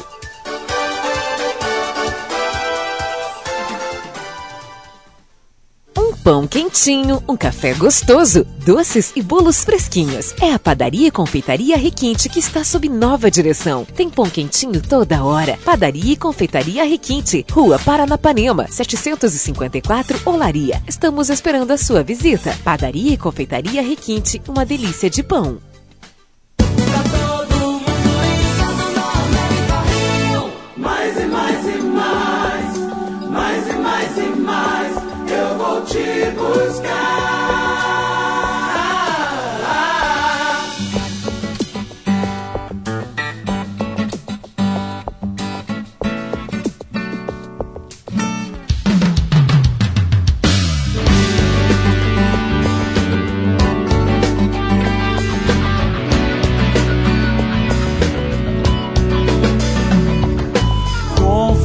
[6.25, 10.33] Pão quentinho, um café gostoso, doces e bolos fresquinhos.
[10.41, 13.85] É a padaria e confeitaria Requinte que está sob nova direção.
[13.85, 15.55] Tem pão quentinho toda hora.
[15.63, 20.81] Padaria e confeitaria Requinte, Rua Paranapanema, 754 Olaria.
[20.87, 22.57] Estamos esperando a sua visita.
[22.63, 25.59] Padaria e confeitaria Requinte, uma delícia de pão.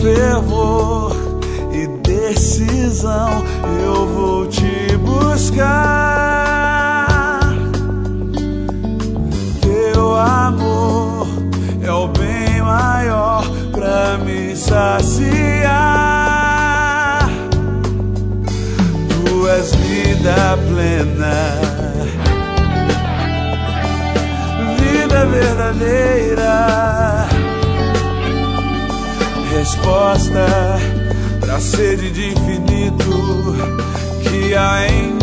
[0.00, 1.14] fervor
[1.72, 3.44] e decisão
[3.84, 5.60] eu vou te buscar.
[9.60, 11.28] Teu amor
[11.82, 15.68] é o bem maior pra me saciar.
[19.08, 21.60] Tu és vida plena,
[24.78, 27.19] vida verdadeira
[29.60, 30.78] resposta
[31.38, 33.54] pra sede de infinito
[34.22, 35.20] que há em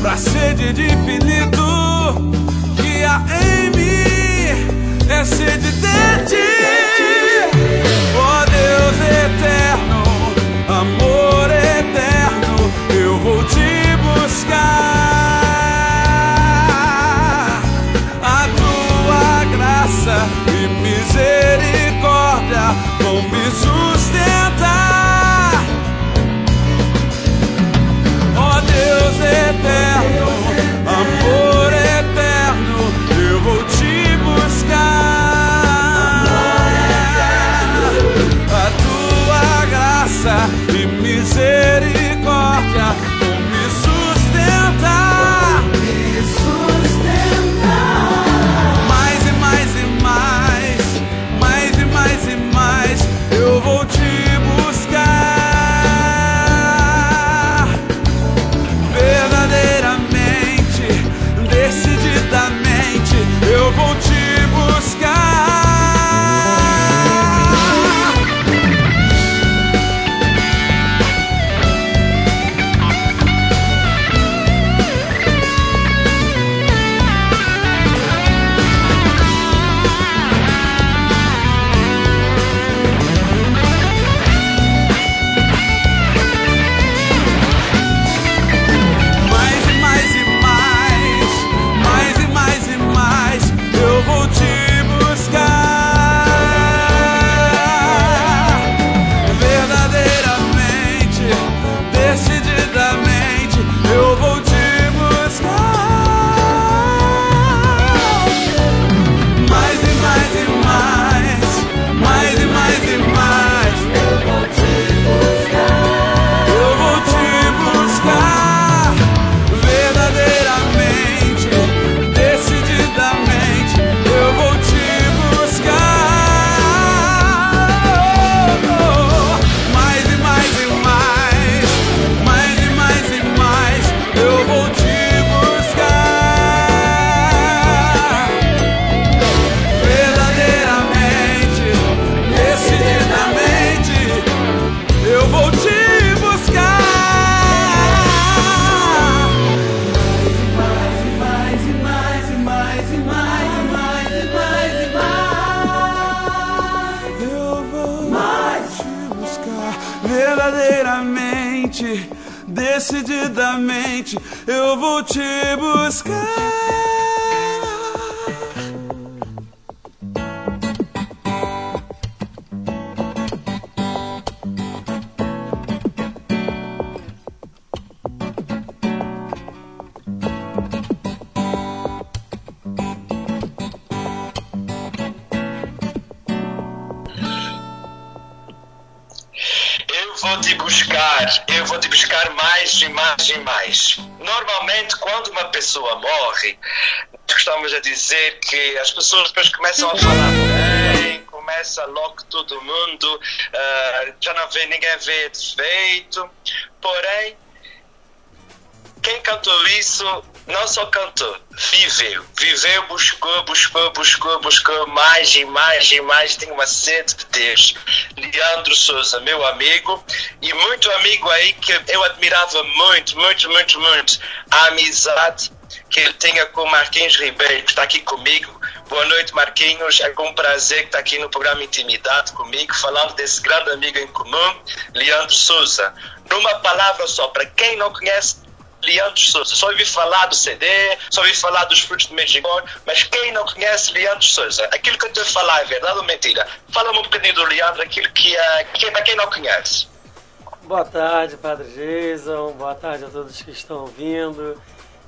[0.00, 2.34] pra sede de infinito
[2.76, 5.08] que há em mim.
[5.08, 6.61] É sede de ti.
[192.30, 193.96] Mais e mais e mais.
[194.18, 196.58] Normalmente, quando uma pessoa morre,
[197.28, 200.30] gostamos a dizer que as pessoas depois começam a falar
[200.94, 206.30] bem, começa logo todo mundo, uh, já não vê ninguém vê defeito.
[206.80, 207.36] Porém,
[209.02, 212.24] quem cantou isso não só cantou, viveu.
[212.38, 216.36] Viveu, buscou, buscou, buscou, buscou mais e mais e mais.
[216.36, 217.74] Tem uma sede de Deus.
[218.16, 220.04] Leandro Souza, meu amigo,
[220.40, 224.18] e muito amigo aí que eu admirava muito, muito, muito, muito.
[224.50, 225.52] A amizade
[225.88, 228.60] que ele tenha com Marquinhos Ribeiro, que está aqui comigo.
[228.88, 230.00] Boa noite, Marquinhos.
[230.00, 234.06] É com prazer que está aqui no programa Intimidade comigo, falando desse grande amigo em
[234.08, 234.62] comum,
[234.94, 235.94] Leandro Souza.
[236.30, 238.41] Numa palavra só, para quem não conhece
[238.82, 239.54] Leandro Souza.
[239.54, 240.66] Só ouvi falar do CD,
[241.10, 245.04] só ouvi falar dos frutos do Medjugorje, mas quem não conhece Leandro Souza, aquilo que
[245.04, 246.46] eu estou a falar é verdade ou mentira?
[246.70, 249.86] Fala-me um bocadinho do Leandro, aquilo que é, que é para quem não conhece.
[250.64, 252.52] Boa tarde, Padre Jason.
[252.52, 254.60] Boa tarde a todos que estão ouvindo.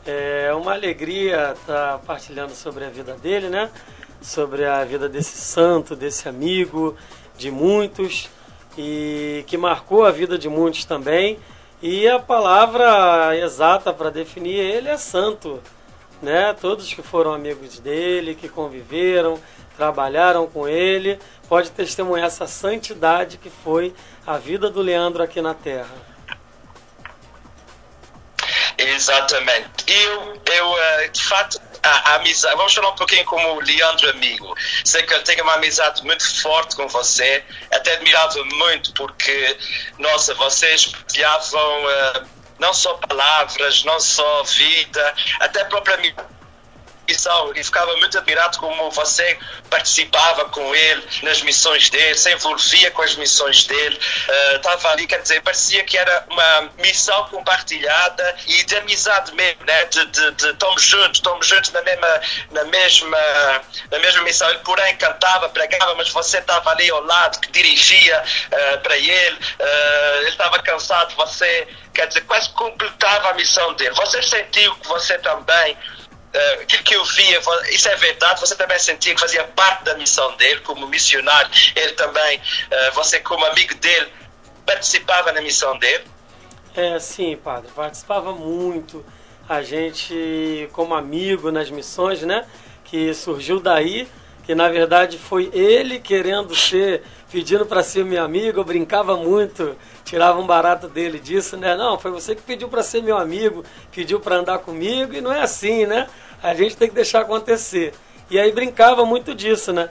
[0.04, 3.70] É uma alegria estar partilhando sobre a vida dele, né?
[4.20, 6.96] Sobre a vida desse santo, desse amigo.
[7.36, 8.28] de muitos
[8.76, 11.38] e que marcou a vida de muitos também.
[11.86, 15.62] E a palavra exata para definir ele é santo.
[16.22, 16.54] Né?
[16.58, 19.38] Todos que foram amigos dele, que conviveram,
[19.76, 23.94] trabalharam com ele, pode testemunhar essa santidade que foi
[24.26, 25.94] a vida do Leandro aqui na Terra.
[28.78, 29.84] Exatamente.
[29.86, 32.56] Eu, eu eh, de fato, a, a, amizade.
[32.56, 34.54] Vamos falar um pouquinho como o Leandro amigo.
[34.84, 37.44] Sei que ele tem uma amizade muito forte com você.
[37.70, 39.56] Até admirava muito porque,
[39.98, 42.26] nossa, vocês partilhavam uh,
[42.58, 45.96] não só palavras, não só vida, até própria
[47.06, 49.38] missão e ficava muito admirado como você
[49.68, 55.06] participava com ele nas missões dele, se envolvia com as missões dele, uh, estava ali,
[55.06, 59.84] quer dizer, parecia que era uma missão compartilhada e de amizade mesmo, né?
[59.86, 63.18] de, de, de estamos juntos, estamos juntos na mesma, na, mesma,
[63.90, 64.48] na mesma missão.
[64.50, 69.36] Ele, porém, cantava, pregava, mas você estava ali ao lado, que dirigia uh, para ele,
[69.36, 73.94] uh, ele estava cansado, você, quer dizer, quase completava a missão dele.
[73.94, 75.76] Você sentiu que você também
[76.62, 80.36] aquilo que eu via, isso é verdade, você também sentia que fazia parte da missão
[80.36, 84.08] dele, como missionário, ele também, uh, você como amigo dele,
[84.66, 86.04] participava na missão dele?
[86.74, 89.04] É, sim, padre, participava muito.
[89.48, 92.44] A gente, como amigo nas missões, né,
[92.84, 94.08] que surgiu daí,
[94.44, 99.76] que na verdade foi ele querendo ser, pedindo para ser meu amigo, eu brincava muito,
[100.04, 101.76] tirava um barato dele disso, né?
[101.76, 105.32] Não, foi você que pediu para ser meu amigo, pediu para andar comigo, e não
[105.32, 106.08] é assim, né?
[106.44, 107.94] A gente tem que deixar acontecer.
[108.30, 109.88] E aí brincava muito disso, né?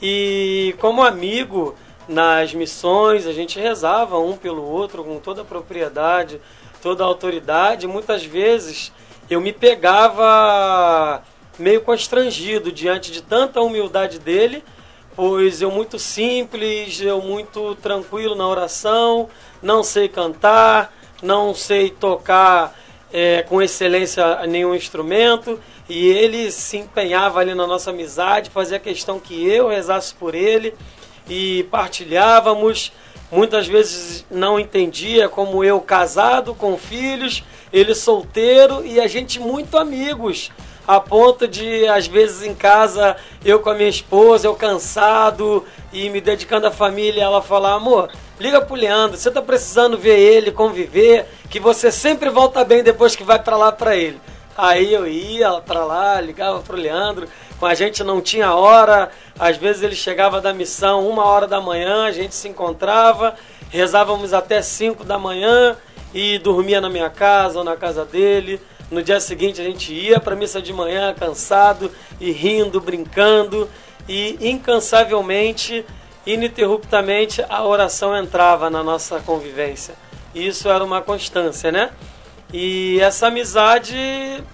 [0.00, 1.74] E como amigo
[2.08, 6.40] nas missões, a gente rezava um pelo outro com toda a propriedade,
[6.82, 7.86] toda a autoridade.
[7.86, 8.90] Muitas vezes
[9.28, 11.22] eu me pegava
[11.58, 14.64] meio constrangido diante de tanta humildade dele,
[15.14, 19.28] pois eu muito simples, eu muito tranquilo na oração,
[19.60, 22.74] não sei cantar, não sei tocar
[23.12, 25.60] é, com excelência nenhum instrumento,
[25.90, 30.72] e ele se empenhava ali na nossa amizade, fazia questão que eu rezasse por ele
[31.28, 32.92] e partilhávamos.
[33.28, 39.76] Muitas vezes não entendia, como eu casado com filhos, ele solteiro e a gente muito
[39.76, 40.52] amigos,
[40.86, 46.08] a ponto de às vezes em casa eu com a minha esposa, eu cansado e
[46.08, 50.52] me dedicando à família, ela falar: "Amor, liga pro Leandro, você tá precisando ver ele,
[50.52, 54.20] conviver, que você sempre volta bem depois que vai para lá para ele".
[54.56, 57.28] Aí eu ia para lá, ligava pro Leandro,
[57.58, 61.60] com a gente não tinha hora, às vezes ele chegava da missão uma hora da
[61.60, 63.34] manhã, a gente se encontrava,
[63.70, 65.76] rezávamos até cinco da manhã
[66.12, 68.60] e dormia na minha casa ou na casa dele.
[68.90, 73.68] No dia seguinte a gente ia para missa de manhã cansado e rindo, brincando
[74.08, 75.86] e incansavelmente,
[76.26, 79.94] ininterruptamente a oração entrava na nossa convivência.
[80.34, 81.90] Isso era uma constância, né?
[82.52, 83.96] E essa amizade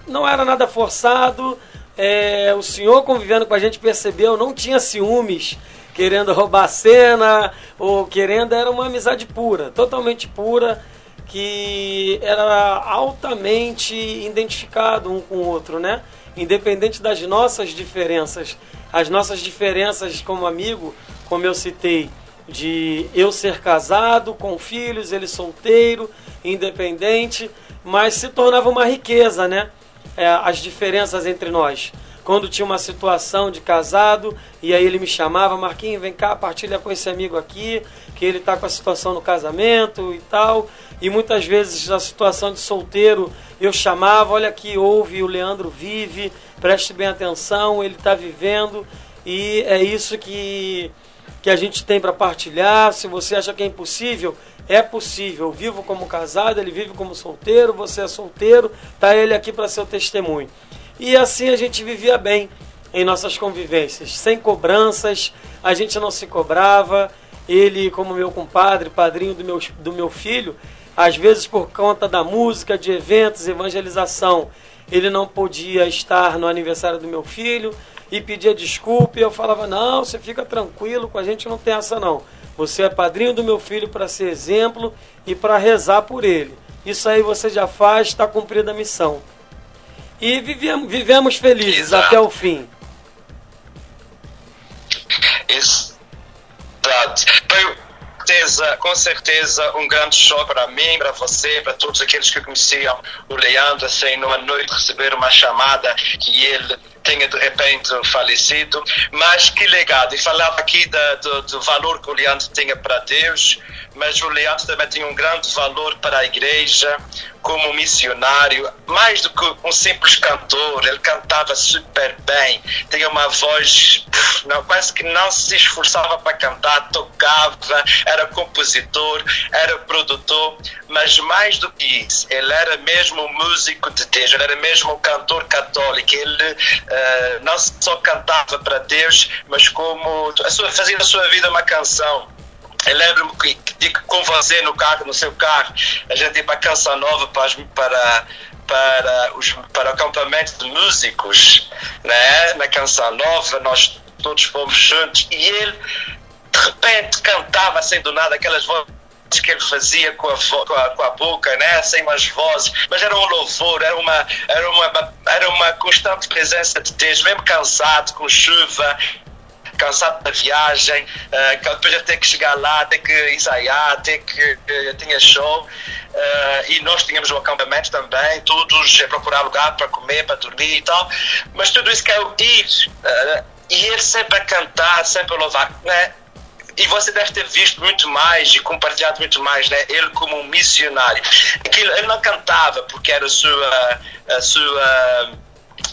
[0.07, 1.57] não era nada forçado.
[1.97, 5.57] É, o senhor convivendo com a gente percebeu, não tinha ciúmes,
[5.95, 10.83] querendo roubar a cena, ou querendo, era uma amizade pura, totalmente pura,
[11.25, 16.03] que era altamente identificado um com o outro, né?
[16.35, 18.55] Independente das nossas diferenças.
[18.93, 20.93] As nossas diferenças como amigo,
[21.27, 22.11] como eu citei,
[22.47, 26.09] de eu ser casado, com filhos, ele solteiro,
[26.45, 27.49] independente
[27.87, 29.69] mas se tornava uma riqueza, né?
[30.17, 31.93] É, as diferenças entre nós.
[32.21, 36.77] Quando tinha uma situação de casado, e aí ele me chamava, Marquinhos, vem cá, partilha
[36.79, 37.81] com esse amigo aqui,
[38.13, 40.69] que ele está com a situação no casamento e tal.
[41.01, 43.31] E muitas vezes a situação de solteiro,
[43.61, 46.29] eu chamava, olha aqui, ouve, o Leandro vive,
[46.59, 48.85] preste bem atenção, ele está vivendo.
[49.25, 50.91] E é isso que,
[51.41, 52.91] que a gente tem para partilhar.
[52.91, 54.35] Se você acha que é impossível,
[54.67, 55.47] é possível.
[55.47, 59.67] Eu vivo como casado, ele vive como solteiro, você é solteiro, tá ele aqui para
[59.67, 60.49] ser o testemunho.
[60.99, 62.49] E assim a gente vivia bem
[62.93, 67.11] em nossas convivências, sem cobranças, a gente não se cobrava.
[67.47, 70.55] Ele, como meu compadre, padrinho do meu, do meu filho,
[70.97, 74.49] às vezes por conta da música, de eventos, evangelização,
[74.91, 77.73] ele não podia estar no aniversário do meu filho
[78.11, 79.19] e pedia desculpa.
[79.19, 82.21] E eu falava: Não, você fica tranquilo, com a gente não tem essa não.
[82.57, 84.93] Você é padrinho do meu filho para ser exemplo
[85.25, 86.57] e para rezar por ele.
[86.85, 89.21] Isso aí você já faz, está cumprida a missão.
[90.19, 92.07] E vivemos, vivemos felizes Exato.
[92.07, 92.67] até o fim.
[95.47, 95.97] Exato.
[97.49, 97.77] Foi
[98.27, 102.99] certeza, com certeza, um grande choque para mim, para você, para todos aqueles que conheciam
[103.29, 106.77] o Leandro, assim, numa noite receber uma chamada que ele
[107.07, 110.13] tenha de repente falecido, mas que legado.
[110.13, 113.59] E falava aqui da, do, do valor que o Leandro tinha para Deus,
[113.97, 116.97] mas o Leandro também tinha um grande valor para a igreja,
[117.41, 124.05] como missionário, mais do que um simples cantor, ele cantava super bem, tinha uma voz,
[124.45, 130.57] não, quase que não se esforçava para cantar, tocava, era compositor, era produtor,
[130.89, 134.99] mas mais do que isso, ele era mesmo músico de Deus, ele era mesmo um
[134.99, 141.05] cantor católico, ele uh, não só cantava para Deus, mas como a sua, fazia da
[141.05, 142.36] sua vida uma canção
[142.85, 145.73] eu lembro-me que, que, com você no carro, no seu carro,
[146.09, 148.27] a gente ia para Canção Nova para, para,
[148.67, 151.69] para, os, para o acampamento de músicos,
[152.03, 152.53] né?
[152.53, 155.71] na Canção Nova, nós todos fomos juntos, e ele
[156.51, 158.87] de repente cantava assim do nada aquelas vozes
[159.43, 161.81] que ele fazia com a, com a, com a boca, né?
[161.81, 166.81] sem umas vozes, mas era um louvor, era uma, era uma, era uma constante presença
[166.81, 168.97] de Deus, mesmo cansado, com chuva,
[169.77, 174.53] cansado da viagem, uh, depois de ter que chegar lá, ter que ensaiar, ter que
[174.53, 175.63] uh, tinha show.
[175.63, 180.77] Uh, e nós tínhamos um acampamento também, todos a procurar lugar para comer, para dormir
[180.77, 181.09] e tal.
[181.53, 182.65] Mas tudo isso quer ir.
[182.87, 185.71] Uh, e ele sempre a cantar, sempre a louvar.
[185.83, 186.13] Né?
[186.77, 189.85] E você deve ter visto muito mais e compartilhado muito mais, né?
[189.89, 191.23] Ele como um missionário.
[191.65, 193.99] Aquilo, ele não cantava porque era a sua,
[194.29, 195.31] a sua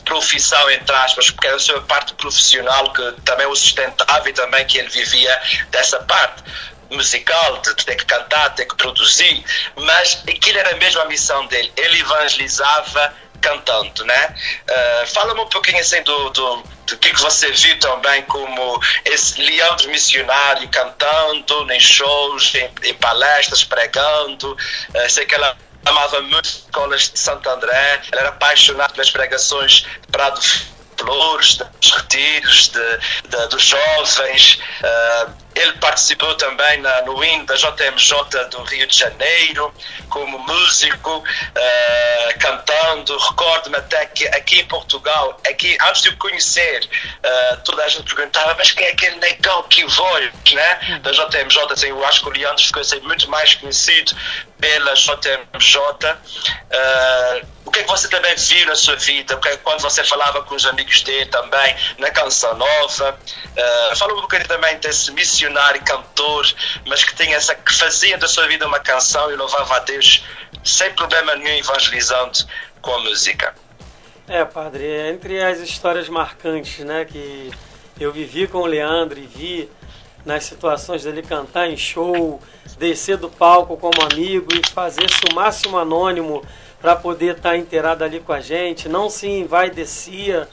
[0.04, 4.64] profissão, entre aspas, porque era a sua parte profissional que também o sustentava e também
[4.66, 6.42] que ele vivia dessa parte
[6.90, 9.44] musical, de ter que cantar, ter que produzir,
[9.76, 11.72] mas aquilo era mesmo a missão dele.
[11.76, 14.34] Ele evangelizava cantando, né?
[14.70, 19.40] Uh, Fala-me um pouquinho assim do, do, do que, que você viu também como esse
[19.42, 24.52] Leandro missionário cantando em shows, em, em palestras, pregando.
[24.52, 25.54] Uh, sei que ela
[25.84, 30.40] amava muito escolas de Santo André, ele era apaixonado pelas pregações de Prado
[30.96, 34.58] Flores, dos retiros, de, de, dos jovens.
[34.82, 39.72] Uh, ele participou também na, no hino da JMJ do Rio de Janeiro,
[40.08, 43.16] como músico, uh, cantando.
[43.16, 48.14] Recordo-me até que aqui em Portugal, aqui, antes de o conhecer, uh, toda a gente
[48.14, 50.20] perguntava: mas quem é aquele negão que voa?
[50.20, 51.00] Né?
[51.02, 54.14] Da JMJ, assim, eu acho que o Leandro ficou assim, muito mais conhecido
[54.58, 55.78] pela JMJ.
[55.80, 59.38] Uh, o que é que você também viu na sua vida?
[59.46, 63.18] É quando você falava com os amigos dele também, na Canção Nova.
[63.56, 66.46] Uh, fala um bocadinho também desse missão missionário, cantor,
[66.86, 70.24] mas que tinha essa que fazia da sua vida uma canção e louvava a Deus
[70.64, 72.38] sem problema nenhum evangelizando
[72.80, 73.54] com a música.
[74.26, 77.50] É, padre, entre as histórias marcantes, né, que
[78.00, 79.70] eu vivi com o Leandro e vi
[80.24, 82.40] nas situações dele cantar em show,
[82.78, 86.42] descer do palco como amigo e fazer-se o máximo anônimo
[86.80, 90.48] para poder estar tá inteirado ali com a gente, não se envaidecia,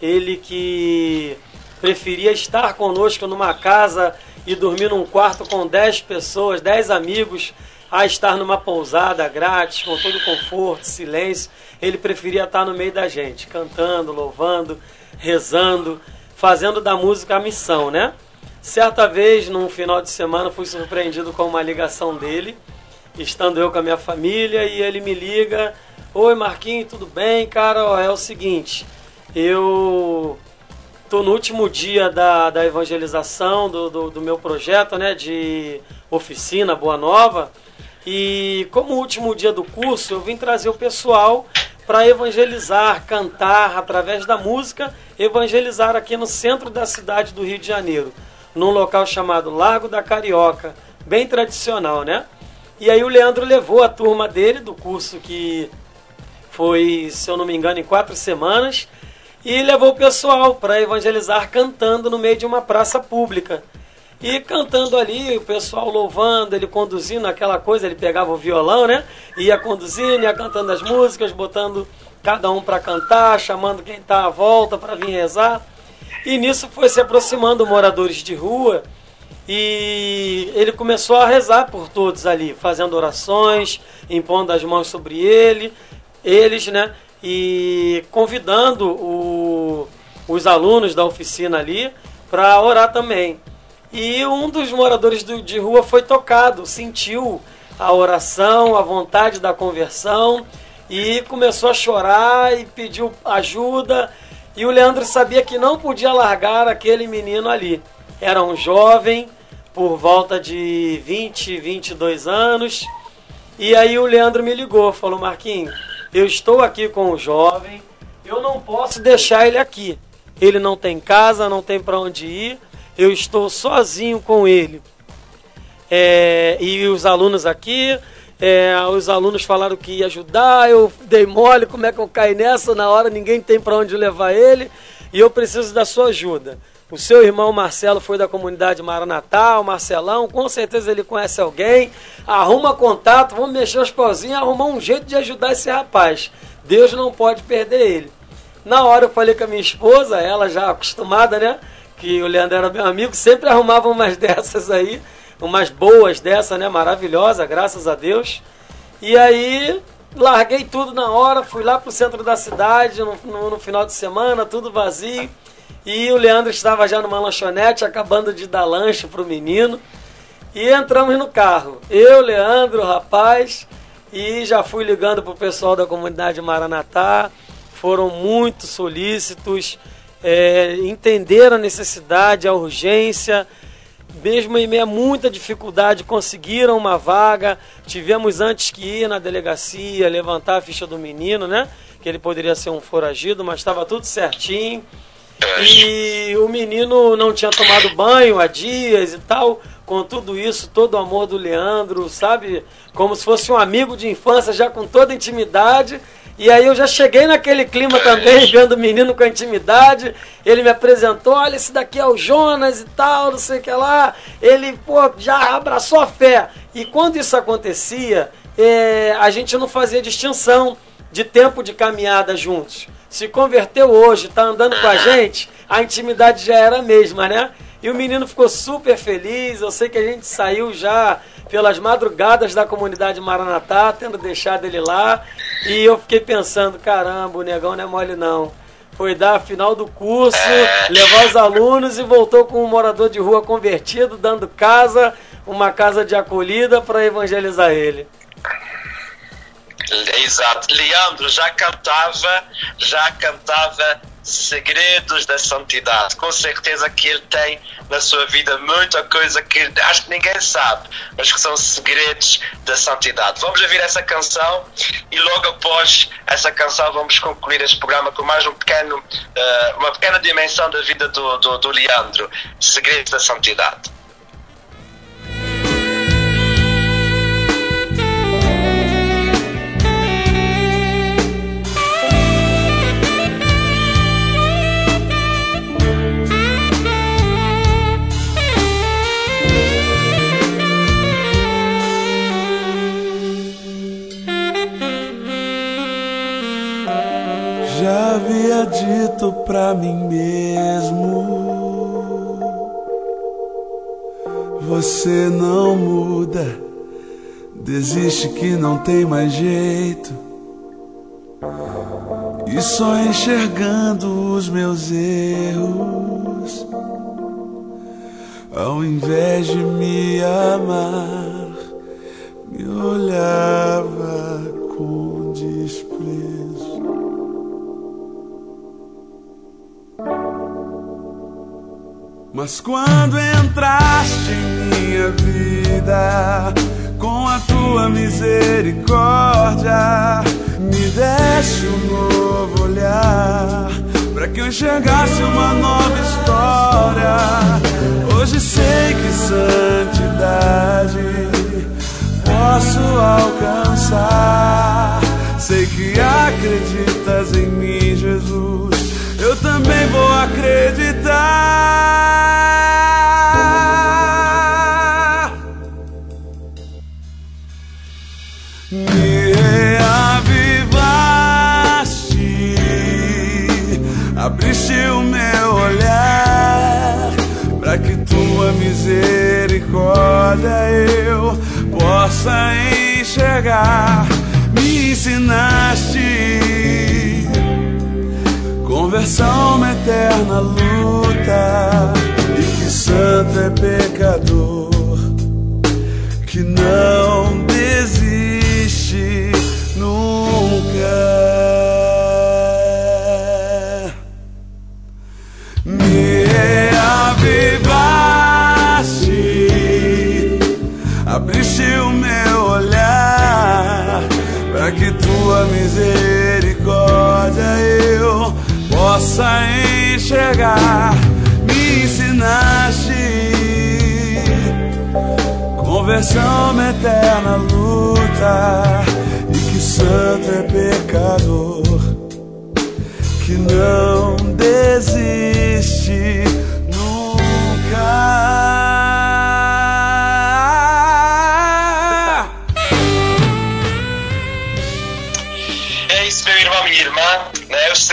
[0.00, 1.36] ele que
[1.80, 4.14] preferia estar conosco numa casa
[4.46, 7.54] e dormir num quarto com 10 pessoas, 10 amigos,
[7.90, 11.50] a estar numa pousada grátis, com todo conforto, silêncio.
[11.80, 14.80] Ele preferia estar no meio da gente, cantando, louvando,
[15.18, 16.00] rezando,
[16.34, 18.14] fazendo da música a missão, né?
[18.62, 22.56] Certa vez, num final de semana, fui surpreendido com uma ligação dele,
[23.18, 25.74] estando eu com a minha família, e ele me liga:
[26.14, 27.46] Oi Marquinhos, tudo bem?
[27.46, 28.86] Cara, é o seguinte,
[29.34, 30.38] eu
[31.12, 35.78] Estou no último dia da, da evangelização do, do, do, meu projeto, né, de
[36.10, 37.52] oficina Boa Nova.
[38.06, 41.46] E como último dia do curso, eu vim trazer o pessoal
[41.86, 47.66] para evangelizar, cantar através da música, evangelizar aqui no centro da cidade do Rio de
[47.66, 48.10] Janeiro,
[48.54, 52.24] num local chamado Largo da Carioca, bem tradicional, né?
[52.80, 55.70] E aí o Leandro levou a turma dele do curso que
[56.50, 58.88] foi, se eu não me engano, em quatro semanas
[59.44, 63.62] e levou o pessoal para evangelizar cantando no meio de uma praça pública.
[64.20, 69.04] E cantando ali, o pessoal louvando, ele conduzindo aquela coisa, ele pegava o violão, né?
[69.36, 71.88] Ia conduzindo, ia cantando as músicas, botando
[72.22, 75.60] cada um para cantar, chamando quem está à volta para vir rezar.
[76.24, 78.84] E nisso foi se aproximando moradores de rua
[79.48, 85.72] e ele começou a rezar por todos ali, fazendo orações, impondo as mãos sobre ele,
[86.24, 86.94] eles, né?
[87.22, 89.88] E convidando o,
[90.26, 91.92] os alunos da oficina ali
[92.30, 93.40] para orar também.
[93.92, 97.40] E um dos moradores do, de rua foi tocado, sentiu
[97.78, 100.46] a oração, a vontade da conversão
[100.88, 104.10] e começou a chorar e pediu ajuda.
[104.56, 107.82] E o Leandro sabia que não podia largar aquele menino ali.
[108.20, 109.28] Era um jovem,
[109.74, 112.86] por volta de 20, 22 anos.
[113.58, 115.74] E aí o Leandro me ligou, falou: Marquinhos,
[116.12, 117.82] eu estou aqui com o jovem,
[118.24, 119.98] eu não posso deixar ele aqui.
[120.40, 122.58] Ele não tem casa, não tem para onde ir.
[122.96, 124.82] Eu estou sozinho com ele.
[125.90, 127.98] É, e os alunos aqui,
[128.40, 132.34] é, os alunos falaram que ia ajudar, eu dei mole, como é que eu caí
[132.34, 132.74] nessa?
[132.74, 134.70] Na hora ninguém tem para onde levar ele
[135.12, 136.58] e eu preciso da sua ajuda.
[136.92, 141.90] O seu irmão Marcelo foi da comunidade Maranatá, o Marcelão, com certeza ele conhece alguém.
[142.26, 146.30] Arruma contato, vamos mexer os pauzinhos, arrumar um jeito de ajudar esse rapaz.
[146.64, 148.12] Deus não pode perder ele.
[148.62, 151.60] Na hora eu falei com a minha esposa, ela já acostumada, né?
[151.96, 155.00] Que o Leandro era meu amigo, sempre arrumava umas dessas aí,
[155.40, 156.68] umas boas dessas, né?
[156.68, 158.42] Maravilhosa, graças a Deus.
[159.00, 159.82] E aí
[160.14, 163.94] larguei tudo na hora, fui lá pro centro da cidade no, no, no final de
[163.94, 165.30] semana, tudo vazio.
[165.84, 169.80] E o Leandro estava já numa lanchonete, acabando de dar lanche pro menino.
[170.54, 171.80] E entramos no carro.
[171.88, 173.66] Eu, Leandro, o rapaz,
[174.12, 177.30] e já fui ligando pro pessoal da comunidade Maranatá.
[177.72, 179.78] Foram muito solícitos,
[180.22, 183.46] é, entenderam a necessidade, a urgência.
[184.22, 187.58] Mesmo em meio a muita dificuldade, conseguiram uma vaga.
[187.86, 191.66] Tivemos antes que ir na delegacia, levantar a ficha do menino, né?
[192.02, 194.84] Que ele poderia ser um foragido, mas estava tudo certinho.
[195.60, 199.60] E o menino não tinha tomado banho há dias e tal.
[199.84, 202.64] Com tudo isso, todo o amor do Leandro, sabe?
[202.94, 206.00] Como se fosse um amigo de infância, já com toda a intimidade.
[206.38, 210.14] E aí eu já cheguei naquele clima também, vendo o menino com a intimidade.
[210.46, 213.70] Ele me apresentou, olha, esse daqui é o Jonas e tal, não sei o que
[213.70, 214.14] lá.
[214.40, 216.48] Ele, pô, já abraçou a fé.
[216.74, 220.76] E quando isso acontecia, é, a gente não fazia distinção
[221.12, 226.46] de tempo de caminhada juntos se converteu hoje, está andando com a gente, a intimidade
[226.46, 227.50] já era a mesma, né?
[227.82, 229.60] E o menino ficou super feliz.
[229.60, 234.80] Eu sei que a gente saiu já pelas madrugadas da comunidade Maranatá, tendo deixado ele
[234.80, 235.24] lá.
[235.66, 238.50] E eu fiquei pensando, caramba, o negão não é mole não.
[238.92, 240.38] Foi dar a final do curso,
[240.88, 245.12] levar os alunos e voltou com um morador de rua convertido, dando casa,
[245.46, 248.06] uma casa de acolhida para evangelizar ele.
[250.24, 250.74] Exato.
[250.74, 252.44] Leandro já cantava,
[252.78, 256.16] já cantava segredos da santidade.
[256.16, 260.88] Com certeza que ele tem na sua vida muita coisa que acho que ninguém sabe,
[261.16, 263.40] mas que são segredos da santidade.
[263.40, 264.64] Vamos ouvir essa canção
[265.10, 269.92] e logo após essa canção vamos concluir este programa com mais um pequeno, uh, uma
[269.92, 272.30] pequena dimensão da vida do, do, do Leandro.
[272.60, 273.90] Segredos da santidade.
[298.64, 301.28] Dito pra mim mesmo:
[304.68, 306.46] Você não muda,
[307.54, 310.12] desiste que não tem mais jeito.
[312.46, 316.66] E só enxergando os meus erros,
[318.54, 321.50] ao invés de me amar,
[322.50, 324.42] me olhava
[324.76, 325.11] com
[332.34, 336.54] Mas quando entraste em minha vida,
[336.98, 340.22] com a tua misericórdia,
[340.58, 343.68] me deste um novo olhar,
[344.14, 347.16] para que eu enxergasse uma nova história.
[348.16, 350.96] Hoje sei que santidade
[352.24, 352.80] posso
[353.60, 355.02] alcançar.
[355.38, 358.51] Sei que acreditas em mim, Jesus
[359.62, 361.72] também vou acreditar.
[368.70, 370.66] Me reavivaste,
[374.16, 377.12] abriste o meu olhar,
[377.60, 381.38] para que tua misericórdia eu
[381.78, 382.52] possa
[383.00, 384.06] enxergar.
[384.54, 386.51] Me ensinaste
[389.02, 391.92] conversão, uma eterna luta.
[392.38, 394.70] E que santo é pecador
[396.26, 399.32] que não desiste
[399.76, 400.62] nunca.
[405.64, 406.24] Me
[407.10, 407.88] avivaste,
[411.06, 414.02] abriste o meu olhar
[414.52, 415.46] para que tua
[415.76, 416.11] eu
[418.92, 419.40] possa
[419.94, 420.92] enxergar.
[421.46, 422.92] Me ensinaste
[425.64, 428.84] conversão eterna luta
[429.30, 431.80] e que santo é pecador
[433.24, 435.01] que não desiste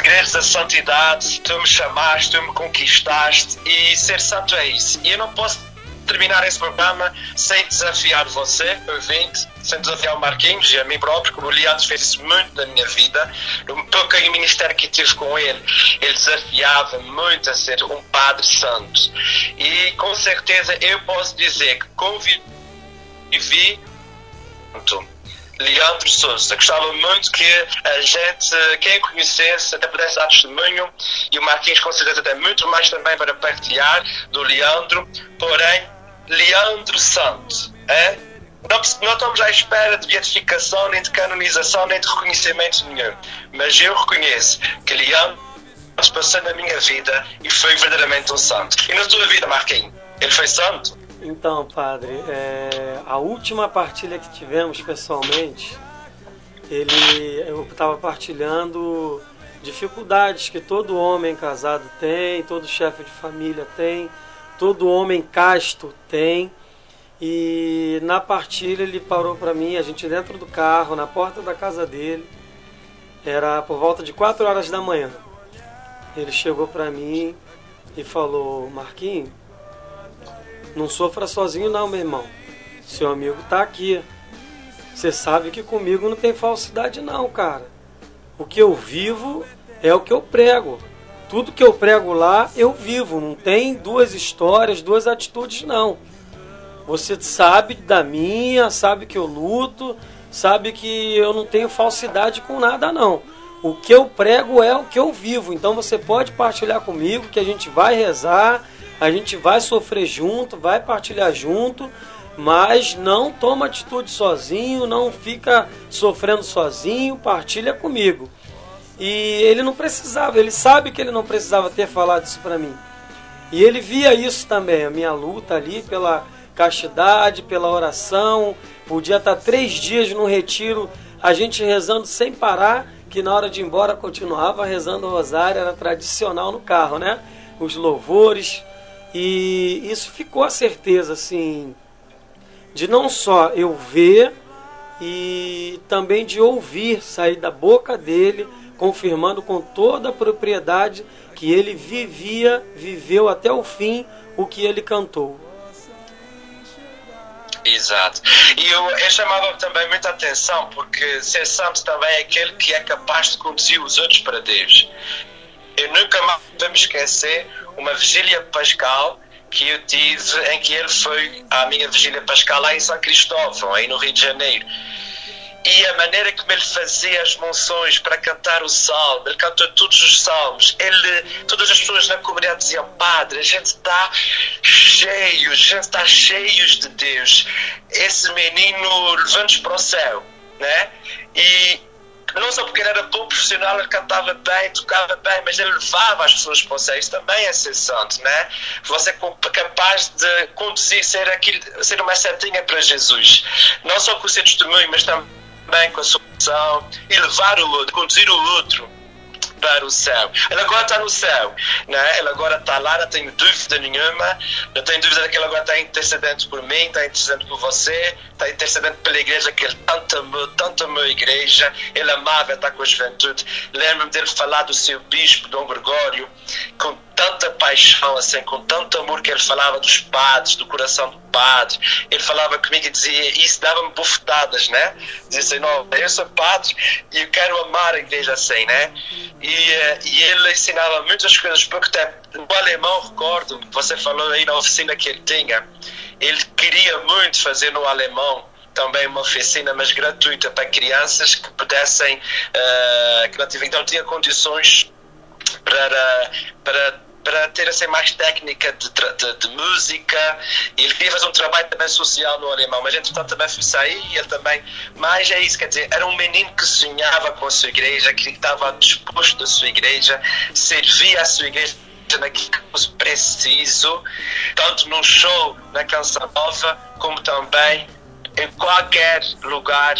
[0.10, 5.00] Segredos da santidade, tu me chamaste, tu me conquistaste e ser santo é isso.
[5.04, 5.60] E eu não posso
[6.08, 11.32] terminar esse programa sem desafiar você, ouvinte, sem desafiar o Marquinhos e a mim próprio,
[11.36, 13.32] como o Leandro fez muito na minha vida.
[13.68, 15.64] No pequeno ministério que tive com ele,
[16.02, 19.00] ele desafiava muito a ser um Padre Santo.
[19.60, 23.80] E com certeza eu posso dizer que convivi
[25.60, 26.56] Leandro Souza.
[26.56, 30.92] Gostava muito que a gente, quem conhecesse, até pudesse dar testemunho,
[31.32, 35.08] e o Marquinhos com certeza tem muito mais também para partilhar do Leandro,
[35.38, 35.90] porém,
[36.28, 38.18] Leandro Santos, é?
[38.70, 43.16] Não, não estamos à espera de beatificação, nem de canonização, nem de reconhecimento nenhum.
[43.54, 45.40] Mas eu reconheço que Leandro
[46.14, 48.78] passou na minha vida e foi verdadeiramente um santo.
[48.90, 50.99] E na tua vida, Marquinhos, ele foi santo?
[51.22, 55.78] Então, padre, é, a última partilha que tivemos pessoalmente,
[56.72, 59.22] ele, eu estava partilhando
[59.62, 64.10] dificuldades que todo homem casado tem, todo chefe de família tem,
[64.58, 66.50] todo homem casto tem.
[67.22, 71.54] E na partilha ele parou para mim, a gente dentro do carro, na porta da
[71.54, 72.26] casa dele.
[73.26, 75.12] Era por volta de 4 horas da manhã.
[76.16, 77.36] Ele chegou para mim
[77.98, 79.30] e falou: Marquinhos,
[80.76, 82.24] não sofra sozinho, não, meu irmão.
[82.84, 84.02] Seu amigo tá aqui.
[84.94, 87.66] Você sabe que comigo não tem falsidade, não, cara.
[88.38, 89.46] O que eu vivo
[89.82, 90.78] é o que eu prego.
[91.30, 93.20] Tudo que eu prego lá, eu vivo.
[93.22, 95.98] Não tem duas histórias, duas atitudes, não.
[96.88, 99.96] Você sabe da minha, sabe que eu luto,
[100.32, 103.22] sabe que eu não tenho falsidade com nada, não.
[103.62, 105.54] O que eu prego é o que eu vivo.
[105.54, 108.68] Então você pode partilhar comigo que a gente vai rezar
[109.00, 111.90] a gente vai sofrer junto, vai partilhar junto,
[112.38, 118.30] mas não toma atitude sozinho, não fica sofrendo sozinho, partilha comigo.
[119.00, 122.74] E ele não precisava, ele sabe que ele não precisava ter falado isso para mim.
[123.52, 128.56] E ele via isso também, a minha luta ali pela castidade, pela oração.
[128.86, 130.90] Podia estar três dias no retiro,
[131.22, 135.62] a gente rezando sem parar, que na hora de ir embora continuava rezando o rosário,
[135.62, 137.20] era tradicional no carro, né?
[137.60, 138.64] Os louvores,
[139.14, 141.76] e isso ficou a certeza, assim,
[142.74, 144.34] de não só eu ver
[145.02, 148.48] e também de ouvir sair da boca dele,
[148.78, 151.06] confirmando com toda a propriedade
[151.36, 154.06] que ele vivia, viveu até o fim
[154.36, 155.40] o que ele cantou.
[157.66, 158.22] Exato.
[158.58, 162.80] E eu, eu chamava também muita atenção porque ser santo também é aquele que é
[162.82, 164.90] capaz de conduzir os outros para Deus.
[165.78, 167.48] Eu nunca mais vou esquecer
[167.78, 172.76] uma vigília pascal que eu tive em que ele foi à minha vigília pascal lá
[172.76, 174.66] em São Cristóvão, aí no Rio de Janeiro.
[175.66, 180.02] E a maneira como ele fazia as monções para cantar o salmo, ele cantou todos
[180.02, 180.76] os salmos.
[180.80, 184.12] Ele, todas as pessoas na comunidade diziam: Padre, a gente está
[184.64, 187.46] cheio, a gente está cheios de Deus.
[187.92, 190.24] Esse menino levanta para o céu,
[190.60, 190.90] né?
[191.36, 191.80] E
[192.36, 196.26] não só porque ele era bom profissional, ele cantava bem, tocava bem, mas ele levava
[196.26, 196.98] as pessoas para o.
[196.98, 198.50] Isso também é santo, né?
[198.84, 203.44] Você é capaz de conduzir, ser, aquilo, ser uma setinha para Jesus.
[203.84, 207.72] Não só com o seu testemunho, mas também com a sua ação e levar o
[207.72, 208.99] outro, conduzir o outro
[209.60, 210.32] para o céu.
[210.50, 211.56] Ele agora está no céu,
[211.88, 212.20] né?
[212.20, 214.40] ele agora está lá, não tenho dúvida nenhuma,
[214.76, 218.50] não tenho dúvida que ele agora está intercedendo por mim, está intercedendo por você, está
[218.50, 222.82] intercedendo pela igreja que ele tanto amou, tanto amou a igreja, ele amava estar com
[222.82, 223.46] a juventude.
[223.74, 226.30] Lembro-me dele falar do seu bispo, Dom Gregório,
[226.78, 231.20] com tanta paixão, assim, com tanto amor que ele falava dos padres, do coração do
[231.30, 231.78] padre.
[232.10, 234.96] Ele falava comigo e dizia, isso dava-me bufetadas, né?
[235.28, 236.74] Dizia assim, não, eu sou padre
[237.12, 238.94] e eu quero amar a igreja assim, né?
[239.42, 244.46] E, eh, e ele ensinava muitas coisas, porque até no alemão, recordo, você falou aí
[244.46, 245.68] na oficina que ele tinha,
[246.22, 252.16] ele queria muito fazer no alemão também uma oficina, mas gratuita para crianças que pudessem,
[252.16, 254.90] uh, que não, tinham, não tinha condições
[255.66, 256.32] para,
[256.64, 260.40] para para ter assim, mais técnica de, de, de, música.
[260.76, 264.18] Ele queria fazer um trabalho também social no alemão, mas entretanto também fui sair e
[264.18, 264.64] ele também.
[264.96, 268.32] Mas é isso, quer dizer, era um menino que sonhava com a sua igreja, que
[268.32, 270.20] estava disposto da sua igreja,
[270.56, 271.76] servia a sua igreja
[272.20, 274.04] naquilo que fosse preciso,
[274.56, 277.88] tanto no show, na canção nova, como também
[278.38, 279.96] em qualquer lugar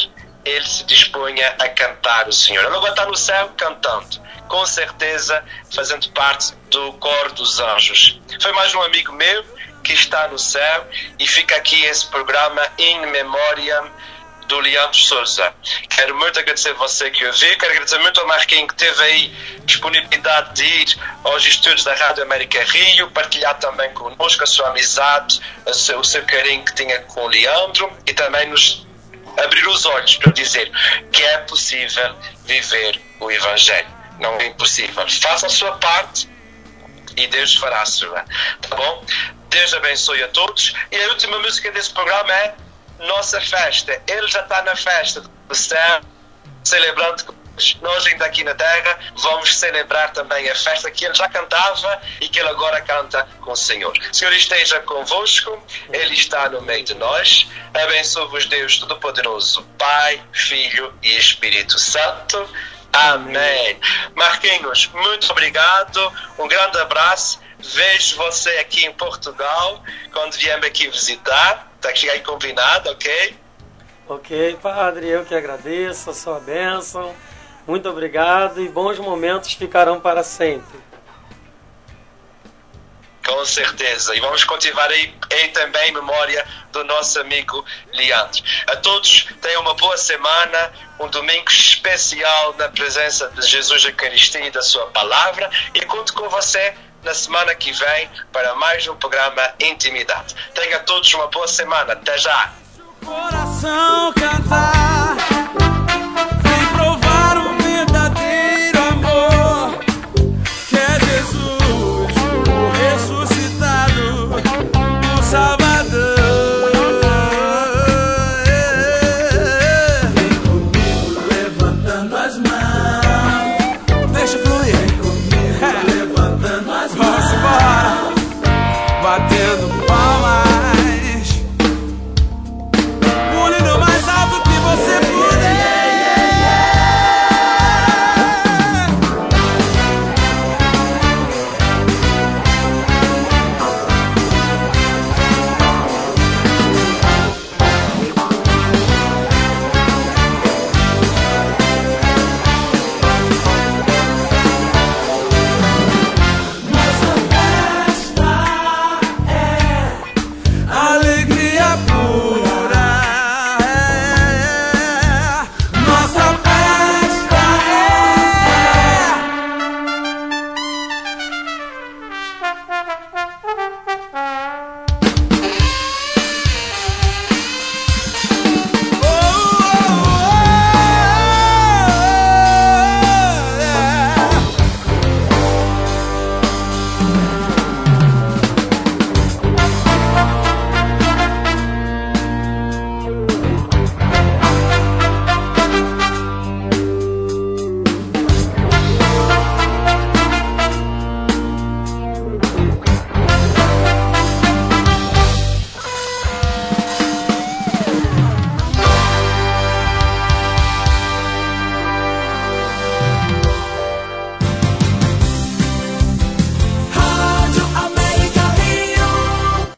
[0.50, 2.64] ele se dispunha a cantar o Senhor.
[2.64, 5.44] Ele agora está no céu cantando, com certeza
[5.74, 8.20] fazendo parte do coro dos anjos.
[8.42, 9.44] Foi mais um amigo meu
[9.84, 10.88] que está no céu
[11.18, 13.84] e fica aqui esse programa em memória
[14.48, 15.54] do Leandro Souza.
[15.88, 19.34] Quero muito agradecer a você que ouviu, quero agradecer muito ao Marquinhos que teve aí
[19.64, 25.40] disponibilidade de ir aos estúdios da Rádio América Rio, partilhar também connosco a sua amizade,
[25.68, 28.89] o seu carinho que tinha com o Leandro e também nos
[29.38, 30.72] abrir os olhos para dizer
[31.12, 32.16] que é possível
[32.46, 33.88] viver o Evangelho.
[34.20, 35.08] Não é impossível.
[35.10, 36.30] Faça a sua parte
[37.16, 38.26] e Deus fará a sua.
[38.62, 39.06] Tá bom?
[39.50, 40.74] Deus abençoe a todos.
[40.92, 42.56] E a última música desse programa é
[43.00, 44.02] Nossa Festa.
[44.08, 46.02] Ele já está na festa do céu,
[46.64, 47.24] celebrando
[47.82, 52.28] nós ainda aqui na Terra vamos celebrar também a festa que ele já cantava e
[52.28, 53.96] que ele agora canta com o Senhor.
[53.98, 57.48] O Senhor esteja convosco, Ele está no meio de nós.
[57.74, 62.50] Abençoe-vos Deus Todo-Poderoso, Pai, Filho e Espírito Santo.
[62.92, 63.80] Amém.
[64.16, 66.14] Marquinhos, muito obrigado.
[66.38, 67.40] Um grande abraço.
[67.60, 71.72] Vejo você aqui em Portugal quando vier aqui visitar.
[71.76, 73.38] Está aqui aí combinado, ok?
[74.08, 77.16] Ok, Padre, eu que agradeço a sua bênção.
[77.70, 80.80] Muito obrigado e bons momentos ficarão para sempre.
[83.24, 84.16] Com certeza.
[84.16, 87.64] E vamos continuar aí, aí também em memória do nosso amigo
[87.94, 88.42] Leandro.
[88.66, 94.50] A todos, tenham uma boa semana, um domingo especial na presença de Jesus Eucaristia e
[94.50, 95.48] da sua palavra.
[95.76, 100.34] E conto com você na semana que vem para mais um programa Intimidade.
[100.56, 101.94] Tenha todos uma boa semana.
[101.94, 102.52] Até já!
[103.06, 104.79] Coração cantar